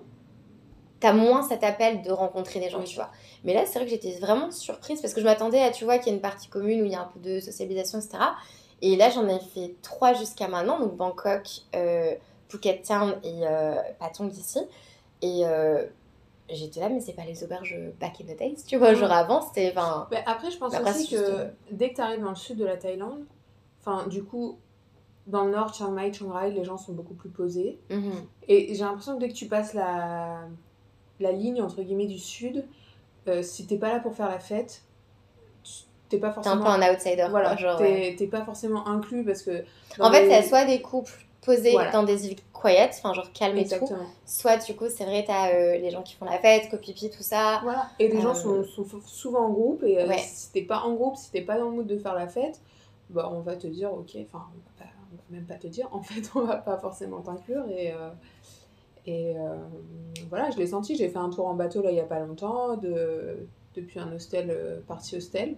[1.00, 2.84] t'as moins cet appel de rencontrer des gens, Oui.
[2.84, 3.10] tu vois.
[3.44, 5.98] Mais là, c'est vrai que j'étais vraiment surprise parce que je m'attendais à, tu vois,
[5.98, 8.18] qu'il y a une partie commune où il y a un peu de socialisation, etc.
[8.82, 12.14] Et là, j'en ai fait trois jusqu'à maintenant, donc Bangkok, euh,
[12.48, 14.60] Phuket Town et euh, Patong ici.
[15.22, 15.84] Et euh,
[16.48, 18.94] j'étais là, mais c'est pas les auberges back in the days, tu vois.
[18.94, 19.74] Genre avant, c'était.
[20.10, 22.56] Mais après, je pense Après, aussi juste, que dès que tu arrives dans le sud
[22.56, 23.24] de la Thaïlande,
[23.80, 24.58] enfin, du coup,
[25.26, 27.78] dans le nord, Chiang Mai, Chiang Rai, les gens sont beaucoup plus posés.
[27.90, 28.12] mhm.
[28.48, 30.38] Et j'ai l'impression que dès que tu passes la,
[31.20, 32.64] la ligne, entre guillemets, du sud,
[33.28, 34.82] euh, si t'es pas là pour faire la fête,
[36.08, 36.64] t'es pas t'es un forcément...
[36.64, 38.14] peu un outsider, Voilà, ouais.
[38.16, 39.64] t'es pas forcément inclus parce que...
[40.00, 41.90] En fait, les- c'est soit des couples posés Voilà.
[41.92, 43.74] dans des îles quiet, enfin, genre calme et tout.
[43.74, 44.06] Exactement.
[44.26, 47.22] Soit, du coup, c'est vrai, t'as euh, les gens qui font la fête, copipi, tout
[47.22, 47.60] ça.
[47.62, 47.88] Voilà.
[47.98, 50.18] Et les gens Euh, sont, sont souvent en groupe et euh, Ouais.
[50.18, 52.60] si t'es pas en groupe, si t'es pas dans le mood de faire la fête,
[53.10, 55.66] bah on va te dire ok, enfin on va, pas- on va même pas te
[55.66, 58.10] dire, en fait on va pas forcément t'inclure et, euh,
[59.12, 59.56] et euh,
[60.30, 62.20] voilà, je l'ai senti, j'ai fait un tour en bateau là il y a pas
[62.20, 65.56] longtemps, de, depuis un hostel euh, parti hostel,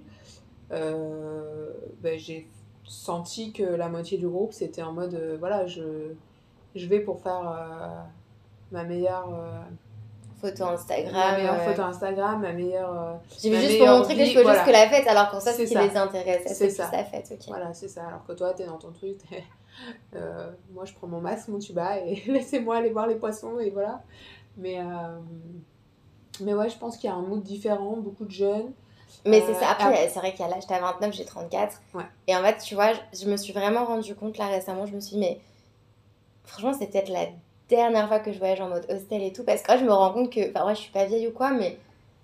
[0.72, 1.70] Euh,
[2.02, 2.46] ben, j'ai
[2.84, 5.82] senti que la moitié du groupe c'était en mode euh, voilà, je,
[6.76, 8.00] je vais pour faire euh,
[8.70, 9.28] ma meilleure...
[9.34, 9.60] euh,
[10.40, 11.36] Photo ma Instagram.
[11.36, 13.20] meilleure euh, photo Instagram, ma meilleure.
[13.42, 14.58] J'ai vu ma juste pour meilleure montrer que je fais voilà.
[14.58, 15.82] juste que la fête, alors qu'en C'est ce qui ça.
[15.86, 16.88] les intéresse, C'est ça.
[16.92, 17.44] la fête, ok.
[17.48, 18.06] Voilà, c'est ça.
[18.06, 19.18] Alors que toi, t'es dans ton truc.
[20.14, 23.70] Euh, moi, je prends mon masque, mon tuba et laissez-moi aller voir les poissons et
[23.70, 24.02] voilà.
[24.56, 25.18] Mais, euh,
[26.40, 28.72] mais ouais, je pense qu'il y a un mood différent, beaucoup de jeunes.
[29.24, 31.80] Mais Euh, c'est ça, après, c'est vrai qu'à l'âge, t'as 29, j'ai 34.
[31.94, 32.04] Ouais.
[32.26, 34.94] Et en fait, tu vois, je, je me suis vraiment rendu compte là récemment, je
[34.94, 35.40] me suis dit, mais
[36.44, 37.26] franchement, c'est peut-être la
[37.68, 39.92] dernière fois que je voyage en mode hostel et tout, parce que là, je me
[39.92, 41.78] rends compte que, enfin, ouais, je suis pas vieille ou quoi, mais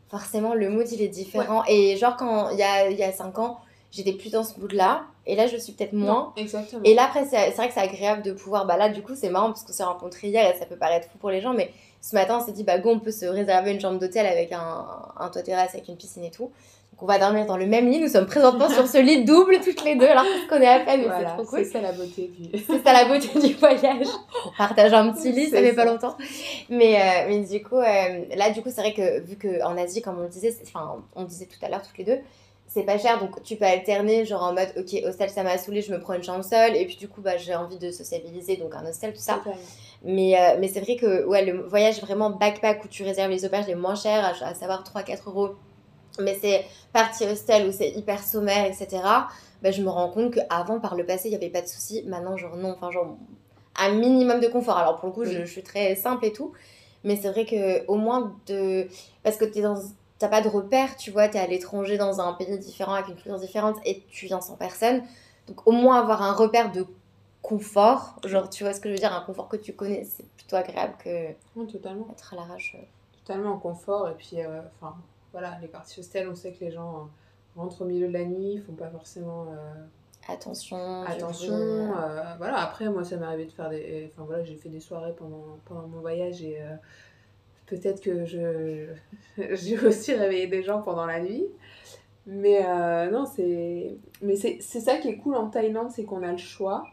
[0.08, 1.62] forcément, le mood, il est différent.
[1.68, 3.58] Et genre, quand il y a, il y a 5 ans,
[3.90, 6.32] j'étais plus dans ce mood-là, et là, je suis peut-être moins.
[6.36, 6.82] Non, exactement.
[6.84, 8.66] Et là, après, c'est c'est vrai que c'est agréable de pouvoir.
[8.66, 11.08] Bah là, du coup, c'est marrant parce qu'on s'est rencontrés hier et ça peut paraître
[11.10, 13.26] fou pour les gens, mais ce matin, on s'est dit, bah go, on peut se
[13.26, 14.86] réserver une chambre d'hôtel avec un,
[15.18, 16.50] un toit terrasse, avec une piscine et tout.
[16.92, 17.98] Donc, on va dormir dans le même lit.
[18.00, 21.00] Nous sommes présentement sur ce lit double, toutes les deux, alors qu'on connaît à peine,
[21.00, 21.72] mais voilà, c'est trop c'est cool.
[21.72, 22.58] ça la beauté du.
[22.66, 24.06] C'est ça la beauté du voyage.
[24.46, 26.16] On partage un petit lit, ça C'est fait pas longtemps.
[26.70, 30.00] Mais, euh, mais du coup, euh, là, du coup, c'est vrai que vu qu'en Asie,
[30.00, 32.18] comme on le disait, c'est- enfin, on le disait tout à l'heure, toutes les deux,
[32.68, 35.82] c'est pas cher, donc tu peux alterner, genre en mode, ok, hostel, ça m'a saoulé,
[35.82, 38.56] je me prends une chambre seule, et puis du coup, bah, j'ai envie de sociabiliser,
[38.56, 39.40] donc un hostel, tout ça.
[40.04, 43.44] Mais, euh, mais c'est vrai que ouais, le voyage vraiment backpack où tu réserves les
[43.44, 45.50] auberges les moins chères, à, à savoir 3-4 euros,
[46.20, 49.02] mais c'est partie hostel où c'est hyper sommaire, etc.
[49.62, 52.02] Bah, je me rends compte qu'avant, par le passé, il n'y avait pas de souci.
[52.06, 53.16] Maintenant, genre non, enfin, genre
[53.78, 54.76] un minimum de confort.
[54.78, 55.36] Alors pour le coup, je, Oui.
[55.40, 56.52] je suis très simple et tout,
[57.04, 58.86] mais c'est vrai que au moins de.
[59.22, 59.76] Parce que tu dans.
[60.18, 63.14] T'as pas de repère, tu vois, t'es à l'étranger dans un pays différent avec une
[63.16, 65.02] culture différente et tu viens sans personne.
[65.46, 66.86] Donc au moins avoir un repère de
[67.42, 70.26] confort, genre tu vois ce que je veux dire, un confort que tu connais, c'est
[70.36, 72.06] plutôt agréable que Non, totalement.
[72.10, 72.76] être à l'arrache.
[73.24, 74.08] Totalement en confort.
[74.08, 74.96] Et puis, euh, enfin,
[75.32, 78.24] voilà, les parties hostels, on sait que les gens euh, rentrent au milieu de la
[78.24, 79.46] nuit, font pas forcément.
[79.50, 79.84] euh,
[80.28, 84.10] Attention, Attention, euh, voilà, après moi ça m'est arrivé de faire des...
[84.12, 86.74] Enfin voilà, j'ai fait des soirées pendant, pendant mon voyage et euh,
[87.66, 88.86] peut-être que je
[89.54, 91.46] j'ai aussi réveillé des gens pendant la nuit.
[92.26, 93.98] Mais euh, non, c'est.
[94.22, 96.84] Mais c'est c'est ça qui est cool en Thaïlande, c'est qu'on a le choix.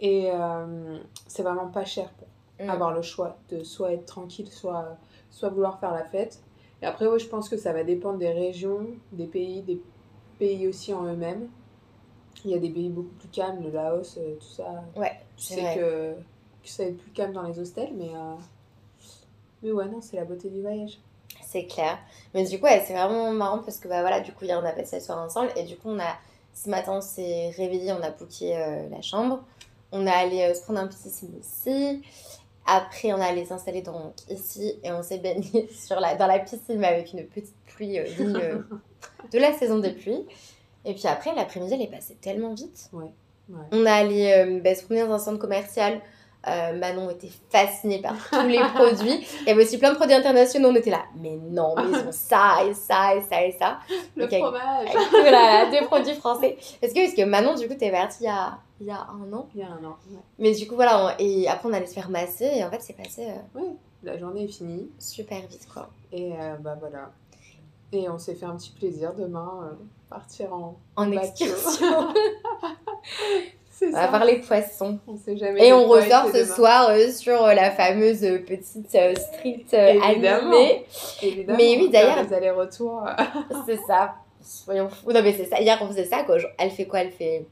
[0.00, 2.28] Et euh, c'est vraiment pas cher pour
[2.60, 2.70] Mm.
[2.70, 4.96] avoir le choix de soit être tranquille, soit,
[5.30, 6.40] soit vouloir faire la fête.
[6.82, 9.82] Et après, ouais, je pense que ça va dépendre des régions, des pays, des
[10.38, 11.50] pays aussi en eux-mêmes.
[12.44, 14.84] Il y a des pays beaucoup plus calmes, le Laos, euh, tout ça.
[14.96, 15.74] Ouais, c'est sais vrai.
[15.74, 16.14] que,
[16.62, 18.34] que ça va être plus calme dans les hostels, mais, euh,
[19.64, 20.98] mais ouais, non, c'est la beauté du voyage.
[21.42, 21.98] C'est clair.
[22.34, 24.66] Mais du coup, ouais, c'est vraiment marrant parce que bah voilà, du coup, hier on
[24.66, 26.16] a passé la soirée ensemble et du coup, on a
[26.52, 29.40] ce matin, on s'est réveillé, on a booké euh, la chambre.
[29.96, 32.02] On est allé euh, se prendre un petit smoothie.
[32.66, 36.40] Après, on est allé s'installer donc ici et on s'est baigné sur la, dans la
[36.40, 38.58] piscine mais avec une petite pluie euh, digne euh,
[39.32, 40.26] de la saison des pluies.
[40.84, 42.90] Et puis après, l'après-midi, elle est passée tellement vite.
[42.92, 43.10] Ouais.
[43.70, 46.00] On est allé bah, se promener dans un centre commercial.
[46.46, 49.26] Euh, Manon était fascinée par tous les produits.
[49.42, 50.68] Il y avait aussi plein de produits internationaux.
[50.68, 53.78] On était là, mais non, mais ils ont ça et ça et ça et ça.
[54.14, 56.56] Le fromage Avec tout, là, des produits français.
[56.80, 59.06] Parce que, parce que Manon, du coup, t'es partie il y a, il y a
[59.10, 59.48] un an.
[59.54, 59.96] Il y a un an.
[60.10, 60.18] ouais.
[60.38, 62.44] Mais du coup, voilà, on- et après, on allait se faire masser.
[62.56, 63.26] Et en fait, c'est passé
[63.56, 63.60] euh,
[64.02, 64.90] La journée est finie.
[64.98, 65.88] super vite, quoi.
[66.12, 67.10] Et euh, bah voilà.
[67.92, 69.74] Et on s'est fait un petit plaisir demain, euh,
[70.10, 70.76] partir en.
[70.96, 72.08] En excursion.
[73.82, 74.98] On va les poissons.
[75.06, 75.66] On sait jamais.
[75.66, 76.54] Et on ressort ce demain.
[76.54, 80.84] soir euh, sur euh, la fameuse euh, petite euh, street animée.
[81.22, 83.04] Évidemment, Mais oui, d'ailleurs- Les allers-retours.
[83.66, 84.14] C'est ça.
[84.40, 85.10] Soyons fous.
[85.10, 85.58] Non, mais c'est ça.
[85.60, 86.36] Hier, on faisait ça, quoi.
[86.58, 87.00] Elle fait quoi?
[87.00, 87.46] Elle fait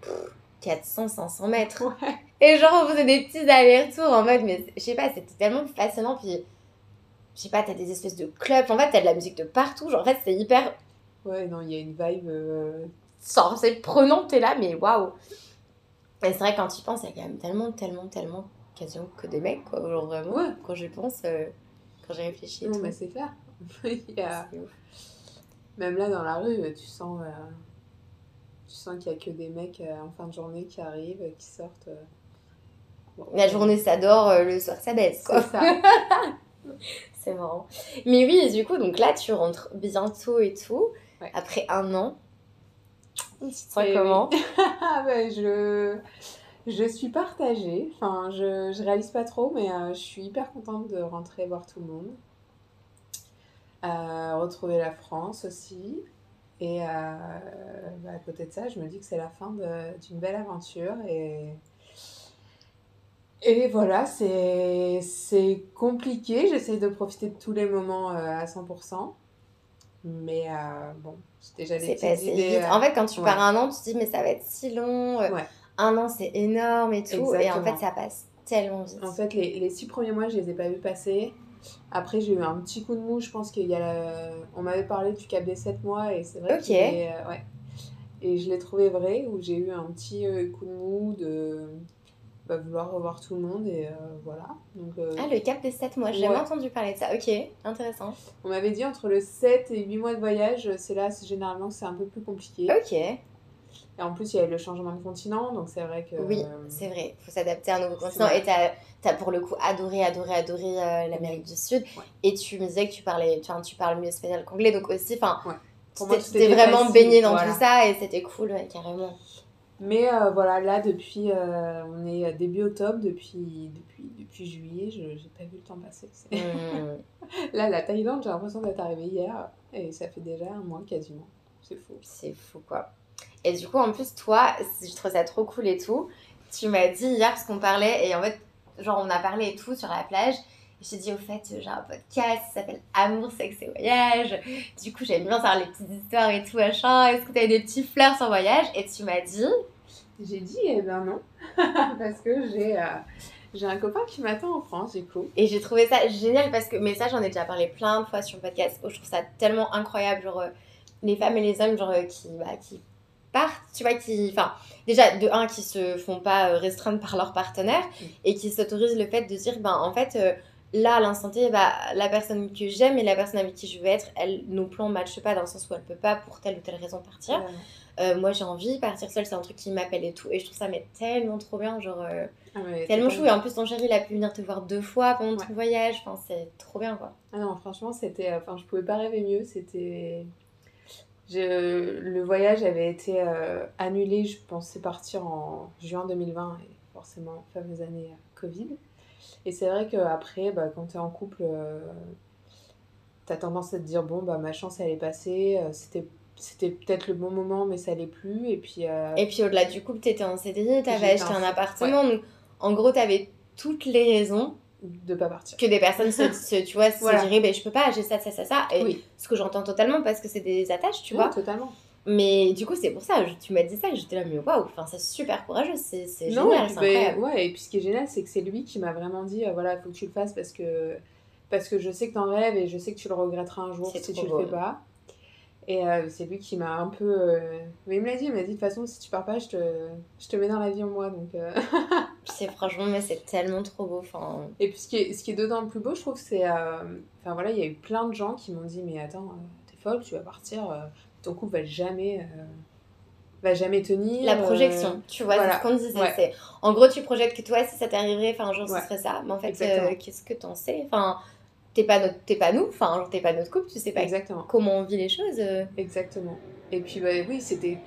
[0.00, 0.12] pff,
[0.60, 1.82] 400, 500 mètres.
[1.84, 2.14] Ouais.
[2.40, 5.64] Et genre, on faisait des petits allers-retours en mode, mais je sais pas, c'était tellement
[5.74, 6.16] fascinant.
[6.16, 6.44] Puis,
[7.34, 8.70] je sais pas, t'as des espèces de clubs.
[8.70, 9.90] En fait, t'as de la musique de partout.
[9.90, 10.72] Genre, en fait, c'est hyper.
[11.24, 12.30] Ouais, non, il y a une vibe.
[13.38, 15.12] Euh, c'est prenant, t'es là, mais waouh.
[16.22, 18.44] Et c'est vrai, quand tu y penses, il y a quand même tellement, tellement, tellement
[18.74, 19.80] quasiment que des mecs, quoi.
[19.88, 20.54] Genre, vraiment, Ouais.
[20.66, 21.46] quand j'y pense, euh,
[22.06, 22.78] quand j'ai réfléchi tout.
[22.80, 23.32] mais c'est clair.
[23.84, 24.46] Il y a-.
[25.78, 27.20] Même là, dans la rue, tu sens.
[27.22, 27.30] euh,
[28.68, 31.22] Tu sens qu'il n'y a que des mecs euh, en fin de journée qui arrivent,
[31.22, 31.88] euh, qui sortent.
[31.88, 31.94] euh.
[33.16, 35.40] Bon, La journée, ça dort, euh, le soir, ça baisse, quoi.
[35.42, 35.60] C'est ça.
[37.14, 37.66] C'est marrant.
[38.06, 40.88] Mais oui, et du coup, donc là, tu rentres bientôt et tout,
[41.20, 41.30] Ouais.
[41.34, 42.16] après un an.
[43.74, 45.98] Comment Ah ben, je,
[46.66, 47.90] je suis partagée.
[47.94, 51.66] Enfin, je, je réalise pas trop, mais euh, je suis hyper contente de rentrer voir
[51.66, 52.10] tout le monde.
[53.84, 56.00] Euh, retrouver la France aussi.
[56.60, 56.86] Et euh,
[58.02, 59.54] bah, à côté de ça, je me dis que c'est la fin
[60.00, 60.94] d'une belle aventure.
[61.06, 61.50] Et,
[63.42, 66.48] et voilà, c'est c'est compliqué.
[66.48, 69.12] J'essaie de profiter de tous les moments à 100%.
[70.04, 72.48] Mais euh, bon, j'ai déjà des C'est petites passé idées.
[72.50, 72.58] vite.
[72.62, 73.24] euh, En fait, quand tu ouais.
[73.26, 75.20] pars un an, tu te dis, mais ça va être si long.
[75.20, 75.44] euh, Ouais.
[75.78, 77.34] Un an, c'est énorme et tout.
[77.34, 79.02] Et en fait, ça passe tellement vite.
[79.02, 81.34] En fait, les, les six premiers mois, je les ai pas vus passer.
[81.90, 83.20] Après, j'ai eu un petit coup de mou.
[83.20, 86.22] Je pense qu'il y a la- On m'avait parlé du cap des sept mois et
[86.24, 86.62] c'est vrai Ok.
[86.62, 87.44] qu'il est, euh, ouais.
[88.22, 91.68] Et je l'ai trouvé vrai, où j'ai eu un petit euh, coup de mou de
[92.48, 93.90] bah, vouloir revoir tout le monde et euh,
[94.24, 94.46] voilà.
[94.74, 97.08] Donc, euh, Ah, le cap des 7 mois, j'ai jamais entendu parler de ça.
[97.14, 97.28] Ok,
[97.64, 98.14] intéressant.
[98.44, 101.84] on m'avait dit entre le 7 et 8 mois de voyage, c'est là, généralement c'est
[101.86, 102.68] un peu plus compliqué.
[102.72, 103.18] Ok, Et
[104.02, 106.16] en plus, il y a eu le changement de continent, donc c'est vrai que.
[106.22, 107.14] oui, euh, c'est vrai.
[107.20, 108.26] faut s'adapter à un nouveau continent.
[108.26, 108.38] vrai.
[108.40, 108.70] Et t'as
[109.10, 111.82] as pour le coup adoré, adoré, adoré euh, l'Amérique du Sud.
[111.96, 112.02] Ouais.
[112.24, 114.72] Et tu me disais que tu parlais, tu, tu parles mieux espagnol qu'anglais.
[114.72, 115.54] Donc aussi, enfin, Ouais.
[115.96, 117.52] Tu t'es- tu vraiment baigné dans voilà.
[117.54, 119.16] tout ça et c'était cool, carrément.
[119.78, 125.18] Mais euh, voilà, là, depuis, euh, on est début octobre, depuis, depuis, depuis juillet, je
[125.18, 126.08] j'ai pas vu le temps passer.
[127.52, 131.26] Là, la Thaïlande, j'ai l'impression d'être arrivée hier, et ça fait déjà un mois quasiment.
[131.62, 131.94] C'est fou.
[132.00, 132.90] C'est fou, quoi.
[133.44, 136.08] Et du coup, en plus, toi, je trouve ça trop cool et tout.
[136.50, 138.40] Tu m'as dit hier, parce qu'on parlait, et en fait,
[138.78, 140.36] genre, on a parlé et tout sur la plage.
[140.88, 144.38] T'ai dit, au fait, j'ai un podcast qui s'appelle Amour, sexe et voyage.
[144.82, 147.08] Du coup, j'aime bien savoir les petites histoires et tout, machin.
[147.08, 148.66] Est-ce que t'avais des petits fleurs sur voyage?
[148.76, 149.44] Et tu m'as dit,
[150.24, 151.18] J'ai dit, eh ben non,
[151.56, 152.84] parce que j'ai euh,
[153.52, 155.28] j'ai un copain qui m'attend en France, du coup.
[155.36, 158.06] et j'ai trouvé ça génial parce que, mais ça, j'en ai déjà parlé plein de
[158.06, 158.78] fois sur le podcast.
[158.84, 160.48] où je trouve ça tellement incroyable, genre, euh,
[161.02, 162.80] les femmes et les hommes, genre, euh, qui, bah, qui
[163.32, 164.52] partent, tu vois, qui, enfin,
[164.86, 168.04] déjà, de un, qui se font pas restreindre par leur partenaire Mm.
[168.26, 170.32] et qui s'autorisent le fait de dire, ben, en fait, euh,
[170.72, 173.80] là, à l'instant T, bah, la personne que j'aime et la personne avec qui je
[173.80, 176.16] veux être, elle, nos plans ne matchent pas dans le sens où elle peut pas,
[176.16, 177.36] pour telle ou telle raison, partir.
[177.36, 177.48] Euh,
[177.98, 180.28] Euh, moi, j'ai envie, partir seule, c'est un truc qui m'appelle et tout.
[180.30, 183.24] Et je trouve ça, mais tellement trop bien, genre, euh, ah ouais, tellement chou.
[183.24, 185.54] Et en plus, ton chéri, il a pu venir te voir deux fois pendant ton
[185.54, 186.02] voyage.
[186.04, 187.14] Enfin, c'est trop bien, quoi.
[187.32, 188.34] Ah non, franchement, c'était.
[188.34, 189.44] Enfin, je pouvais pas rêver mieux.
[189.44, 190.26] C'était.
[191.30, 192.00] Je...
[192.00, 194.24] Le voyage avait été euh, annulé.
[194.26, 198.76] Je pensais partir en juin 2020, et forcément, fameuse année euh, Covid.
[199.44, 201.80] Et c'est vrai qu'après, bah, quand tu es en couple, euh,
[203.28, 206.06] as tendance à te dire, bon, bah ma chance, elle est passée, euh, c'était
[206.38, 208.50] c'était peut-être le bon moment, mais ça l'est plus.
[208.50, 211.42] Et puis, euh, Et puis au-delà du couple, t'étais en CDI, t'avais J'étais acheté un
[211.42, 212.04] appartement.
[212.04, 212.20] Donc,
[212.60, 215.56] en gros, t'avais toutes les raisons de pas partir.
[215.56, 217.22] que des personnes se, se- tu vois, se Voilà.
[217.22, 218.68] diraient, ben, je peux pas, j'ai ça, ça, ça, ça.
[218.74, 219.02] Et Oui.
[219.16, 221.30] ce que j'entends totalement parce que c'est des attaches, tu vois.
[221.30, 221.72] totalement.
[222.06, 224.38] Mais du coup, c'est pour ça, je- tu m'as dit ça, et j'étais là, mais
[224.38, 226.06] waouh, c'est super courageux, c'est
[226.52, 227.18] génial, c'est ben, incroyable.
[227.20, 229.44] ouais, et puis ce qui est génial, c'est que c'est lui qui m'a vraiment dit,
[229.44, 230.96] euh, voilà, il faut que tu le fasses parce que,
[231.50, 233.72] parce que je sais que t'en rêves et je sais que tu le regretteras un
[233.72, 234.38] jour si tu le beau.
[234.40, 234.80] fais pas.
[235.68, 237.04] Et euh, c'est lui qui m'a un peu...
[237.12, 239.24] euh, Mais il me l'a dit, il m'a dit, de toute façon, si tu pars
[239.24, 239.56] pas, je te,
[240.20, 241.10] je te mets dans l'avion, moi.
[241.10, 241.30] Donc,
[242.24, 243.98] C'est franchement, mais c'est tellement trop beau.
[243.98, 246.44] Enfin, Et puis ce qui est, ce qui est d'autant plus beau, je trouve, c'est...
[246.48, 249.28] Enfin voilà, il y a eu plein de gens qui m'ont dit, mais attends,
[249.66, 250.70] t'es folle, tu vas partir,
[251.26, 252.20] ton couple va jamais...
[252.20, 252.44] euh,
[253.42, 254.24] va jamais tenir.
[254.24, 255.52] la euh, projection, tu vois, voilà.
[255.52, 256.00] c'est ce qu'on disait.
[256.00, 256.12] Ouais.
[256.16, 258.80] c'est En gros, tu projettes que toi, si ça t'arriverait, enfin, un jour, Ouais.
[258.80, 259.22] ce serait ça.
[259.24, 260.84] Mais en fait, euh, qu'est-ce que t'en sais?
[260.86, 261.18] Enfin,
[261.74, 262.18] t'es pas, notre...
[262.24, 264.44] t'es pas nous, enfin, genre, t'es pas notre couple, tu sais pas Exactement.
[264.48, 265.38] comment on vit les choses.
[265.38, 265.64] euh.
[265.76, 266.38] Exactement.
[266.72, 267.78] Et puis bah, oui, c'était...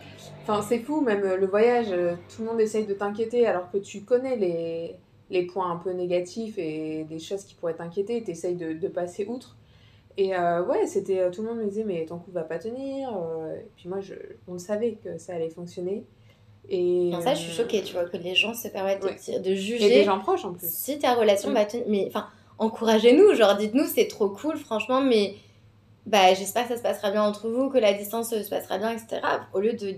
[0.43, 3.69] Enfin, c'est fou, même euh, le voyage, euh, tout le monde essaye de t'inquiéter alors
[3.71, 4.95] que tu connais les,
[5.31, 8.87] les points un peu négatifs et des choses qui pourraient t'inquiéter, tu essayes de, de
[8.87, 9.57] passer outre.
[10.17, 11.19] Et euh, ouais, c'était...
[11.19, 13.09] euh, Tout le monde me disait, mais ton couple va pas tenir.
[13.15, 14.13] euh, Et puis moi, je,
[14.47, 16.03] on le savait que ça allait fonctionner.
[16.71, 19.39] Et, ça, je suis choquée, tu vois, que les gens se permettent de, Ouais.
[19.39, 20.67] de Et juger des gens proches en plus.
[20.69, 21.53] si ta relation Mm.
[21.53, 21.85] va tenir.
[21.87, 22.27] Mais enfin,
[22.59, 25.35] encouragez-nous, genre, dites-nous, c'est trop cool, franchement, mais
[26.05, 28.91] bah, j'espère que ça se passera bien entre vous, que la distance se passera bien,
[28.91, 29.21] etc.
[29.53, 29.95] Au lieu de,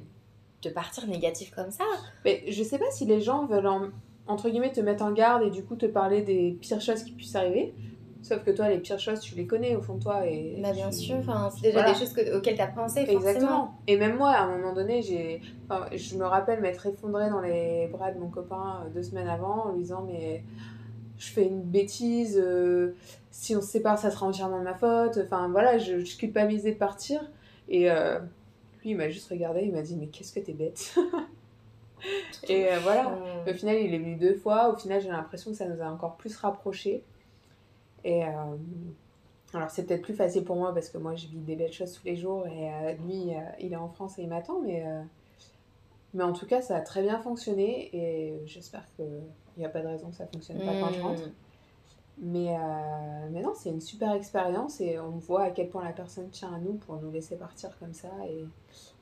[0.62, 1.84] de partir négatif comme ça.
[2.26, 3.90] Mais je sais pas si les gens veulent, en-
[4.28, 7.12] entre guillemets, te mettre en garde et du coup te parler des pires choses qui
[7.12, 7.74] puissent arriver.
[8.24, 10.26] Sauf que toi, les pires choses, tu les connais au fond de toi.
[10.28, 11.94] Et Bah, bien tu- sûr, enfin, c'est déjà Voilà.
[11.94, 13.20] des choses que- auxquelles t'as pensé, forcément.
[13.30, 13.76] Exactement.
[13.88, 17.42] Et même moi, à un moment donné, j'ai, enfin, je me rappelle m'être effondrée dans
[17.42, 20.44] les bras de mon copain euh, deux semaines avant en lui disant mais
[21.18, 22.94] je fais une bêtise, euh,
[23.32, 25.18] si on se sépare, ça sera entièrement de ma faute.
[25.24, 27.22] Enfin voilà, je, je culpabilisais de partir.
[27.70, 28.20] Et euh,
[28.84, 30.96] lui, il m'a juste regardé, il m'a dit mais qu'est-ce que t'es bête.
[32.50, 33.12] Et euh, voilà.
[33.48, 34.74] Au final, il est venu deux fois.
[34.74, 37.04] Au final, j'ai l'impression que ça nous a encore plus rapprochés.
[38.04, 38.30] Et euh,
[39.54, 41.94] alors, c'est peut-être plus facile pour moi parce que moi, je vis des belles choses
[41.94, 44.62] tous les jours et euh, lui, euh, il est en France et il m'attend.
[44.62, 44.86] Mais,
[46.14, 49.22] mais en tout cas, ça a très bien fonctionné et j'espère qu'il
[49.58, 51.04] n'y a pas de raison que ça fonctionne pas quand je hmm.
[51.04, 51.24] rentre.
[52.24, 55.92] Mais, euh, mais non, c'est une super expérience et on voit à quel point la
[55.92, 58.10] personne tient à nous pour nous laisser partir comme ça.
[58.30, 58.46] Et,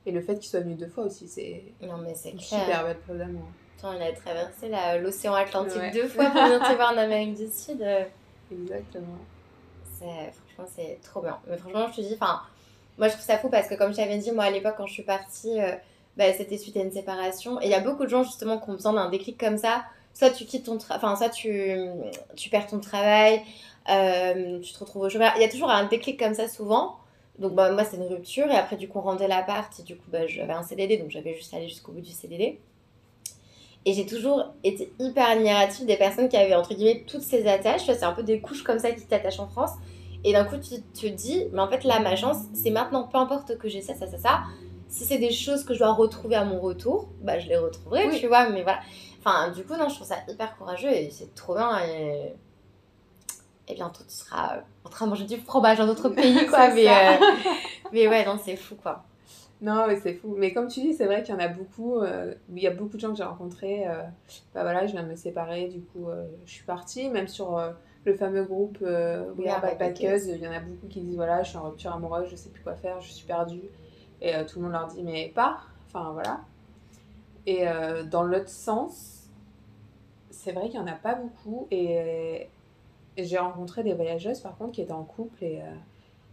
[0.06, 2.62] et le fait qu'il soit venu deux fois aussi, c'est Non, mais c'est une clair.
[2.62, 3.44] super belle d'amour.
[3.78, 4.70] Attends, il a traversé
[5.02, 5.90] l'océan Atlantique Ouais.
[5.90, 7.84] deux fois pour venir te voir en Amérique du Sud.
[8.52, 9.18] Exactement.
[9.98, 11.38] Franchement, c'est trop bien.
[11.48, 12.40] Mais franchement, je te dis, enfin,
[12.98, 14.86] moi je trouve ça fou parce que comme je t'avais dit, moi à l'époque quand
[14.86, 15.72] je suis partie, euh,
[16.16, 17.60] bah, c'était suite à une séparation.
[17.60, 19.84] Et il y a beaucoup de gens justement qui ont besoin d'un déclic comme ça.
[20.14, 21.76] Soit tu quittes ton enfin, soit tu,
[22.36, 23.42] tu perds ton travail,
[23.88, 25.32] euh, tu te retrouves au chômage.
[25.36, 26.96] Il y a toujours un déclic comme ça souvent.
[27.38, 29.96] Donc bah, moi c'est une rupture et après du coup on rendait l'appart et du
[29.96, 32.58] coup bah, j'avais un CDD donc j'avais juste allé jusqu'au bout du CDD.
[33.86, 37.86] Et j'ai toujours été hyper admirative des personnes qui avaient entre guillemets toutes ces attaches.
[37.86, 39.70] C'est un peu des couches comme ça qui t'attachent en France.
[40.22, 43.16] Et d'un coup, tu te dis, mais en fait, là, ma chance, c'est maintenant, peu
[43.16, 44.40] importe que j'ai ça, ça, ça, ça.
[44.88, 48.06] Si c'est des choses que je dois retrouver à mon retour, bah, je les retrouverai,
[48.08, 48.20] Oui.
[48.20, 48.50] tu vois.
[48.50, 48.80] Mais voilà.
[49.18, 51.78] Enfin, du coup, non, je trouve ça hyper courageux et c'est trop bien.
[51.86, 52.34] Et,
[53.68, 56.68] et bientôt, tu seras en train de manger du fromage dans d'autres pays, quoi.
[56.74, 57.16] Mais, euh,
[57.92, 59.04] mais ouais, non, c'est fou, quoi.
[59.62, 60.34] Non, mais c'est fou.
[60.38, 61.98] Mais comme tu dis, c'est vrai qu'il y en a beaucoup.
[62.00, 63.86] euh, il y a beaucoup de gens que j'ai rencontrés.
[63.86, 64.02] euh,
[64.54, 67.10] bah voilà, je viens de me séparer, du coup, euh, je suis partie.
[67.10, 67.60] Même sur
[68.04, 70.24] le fameux groupe We Are Backpackers.
[70.28, 72.48] il y en a beaucoup qui disent voilà, je suis en rupture amoureuse, je sais
[72.48, 73.68] plus quoi faire, je suis perdue.
[74.22, 75.70] Et tout le monde leur dit mais pars.
[75.88, 76.40] Enfin voilà.
[77.46, 77.64] Et
[78.10, 79.28] dans l'autre sens,
[80.30, 81.66] c'est vrai qu'il y en a pas beaucoup.
[81.70, 82.46] Et,
[83.18, 85.60] et j'ai rencontré des voyageuses par contre qui étaient en couple et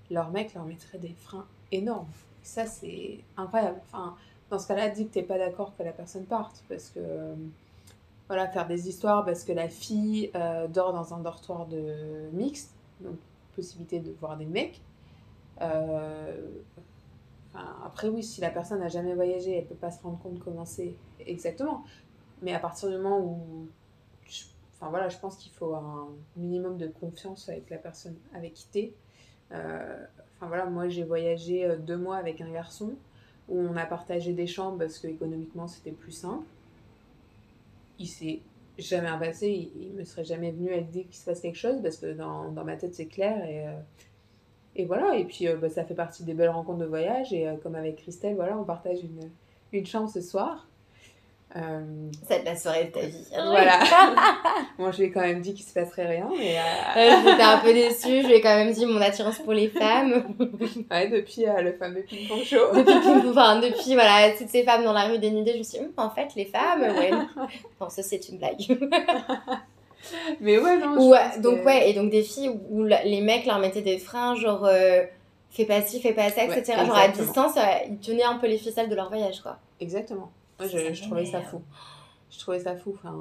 [0.10, 2.08] leur mec leur mettrait des freins énormes.
[2.48, 3.82] Ça, c'est incroyable.
[3.88, 4.16] Enfin,
[4.50, 6.64] dans ce cas-là, dis que t'es pas d'accord que la personne parte.
[6.70, 7.36] Parce que, euh,
[8.30, 12.74] voilà, faire des histoires parce que la fille euh, dort dans un dortoir de mixte,
[13.02, 13.18] donc
[13.54, 14.82] possibilité de voir des mecs.
[15.62, 16.38] Euh,
[17.54, 20.40] enfin, après, oui, si la personne n'a jamais voyagé, elle peut pas se rendre compte
[20.40, 21.84] comment c'est exactement.
[22.42, 23.68] Mais à partir du moment où.
[24.80, 26.08] Enfin voilà, je pense qu'il faut un
[26.38, 28.94] minimum de confiance avec la personne avec qui t'es.
[30.38, 32.93] Enfin voilà, moi j'ai voyagé euh, deux mois avec un garçon
[33.50, 36.45] où on a partagé des chambres parce que économiquement c'était plus simple.
[38.00, 38.41] Il s'est
[38.78, 41.82] jamais passé, il, il me serait jamais venu à l'idée qu'il se passe quelque chose
[41.82, 43.80] parce que dans, dans ma tête c'est clair et, euh,
[44.76, 45.17] et voilà.
[45.17, 47.95] Et puis euh, bah, ça fait partie des belles rencontres de voyage et comme avec
[47.97, 49.30] Christelle, voilà, on partage une,
[49.73, 50.67] une chambre ce soir.
[51.56, 51.80] Euh,
[52.28, 53.26] Ça va être la soirée de ta vie.
[53.32, 53.80] Voilà.
[54.78, 56.58] Moi, je lui ai quand même dit qu'il se passerait rien, mais.
[56.58, 56.62] euh,
[57.00, 59.70] Euh, J'étais un peu déçue, je lui ai quand même dit mon attirance pour les
[59.70, 60.36] femmes.
[60.92, 62.58] ouais, depuis euh, le fameux ping-pong show.
[62.76, 65.80] depuis, Ping- enfin, depuis voilà, toutes ces femmes dans la rue dénudées, je me suis
[65.80, 67.12] dit, Hum, en fait, les femmes, ouais.
[67.12, 67.28] non.
[67.80, 68.58] Bon, ça, c'est une blague.
[70.40, 70.98] Mais ouais, non.
[70.98, 74.36] Ou, donc, que- ouais, et donc des filles où, les mecs leur mettaient des freins,
[74.36, 75.04] genre, euh,
[75.50, 76.86] fais pas ci, fais pas ça, Ouais, etc.
[76.86, 79.58] genre, à distance, euh, ils tenaient un peu les ficelles de leur voyage, quoi.
[79.82, 80.30] Exactement.
[80.60, 81.62] Moi, je, je trouvais ça fou.
[82.32, 82.93] Je trouvais ça fou.
[82.96, 83.15] Enfin,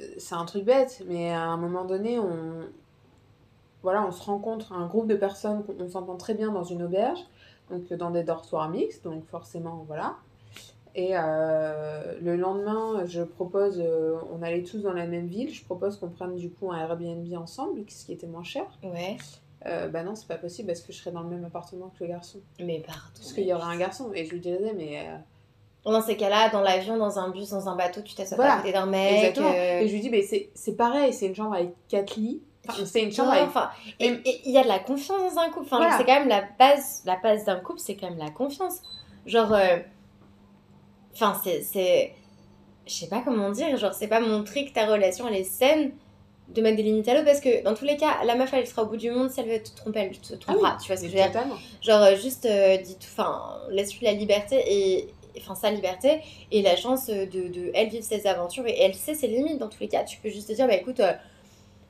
[0.00, 2.66] euh, c'est un truc bête, mais à un moment donné, on,
[3.82, 6.82] voilà, on se rencontre un groupe de personnes, qu'on- on s'entend très bien dans une
[6.82, 7.20] auberge,
[7.70, 10.16] donc euh, dans des dortoirs mixtes, donc forcément, voilà.
[10.96, 15.64] Et euh, le lendemain, je propose, euh, on allait tous dans la même ville, je
[15.64, 18.64] propose qu'on prenne du coup un Airbnb ensemble, ce qui était moins cher.
[18.82, 19.16] Ouais,
[19.66, 22.04] Euh, bah non, c'est pas possible parce que je serais dans le même appartement que
[22.04, 22.38] le garçon.
[22.60, 23.00] mais pardon.
[23.14, 24.10] Parce qu'il y aura un garçon.
[24.14, 25.16] Et je lui disais, mais euh,
[25.90, 28.56] Dans ces cas-là, dans l'avion, dans un bus, dans un bateau, tu t'assois Voilà, à
[28.58, 29.18] côté d'un mec.
[29.18, 29.50] Exactement.
[29.50, 30.22] euh, Et je lui dis, mais
[30.54, 32.42] c'est pareil, c'est une chambre avec quatre lits.
[32.68, 33.48] Enfin, c'est une chambre Non, avec.
[33.48, 35.66] enfin, et il y a de la confiance dans un couple.
[35.66, 35.96] Enfin, Voilà.
[35.98, 38.80] c'est quand même la base, la base d'un couple, c'est quand même la confiance.
[39.26, 39.78] Genre, euh,
[41.14, 42.14] enfin, c'est, c'est,
[42.86, 43.76] je sais pas comment dire.
[43.76, 45.92] Genre, c'est pas montrer que ta relation elle est saine
[46.54, 48.66] de mettre des limites à l'autre parce que dans tous les cas, la meuf elle
[48.66, 50.76] sera au bout du monde si elle veut te tromper, elle te trompera.
[50.80, 51.42] Tu vois ce que je veux dire.
[51.82, 55.08] Genre, euh, juste, euh, dis tout, enfin, laisse-lui la liberté et.
[55.38, 59.14] Enfin, sa liberté et la chance de, de elle vivre ses aventures et elle sait
[59.14, 60.02] ses limites dans tous les cas.
[60.02, 61.12] Tu peux juste te dire, bah écoute, euh,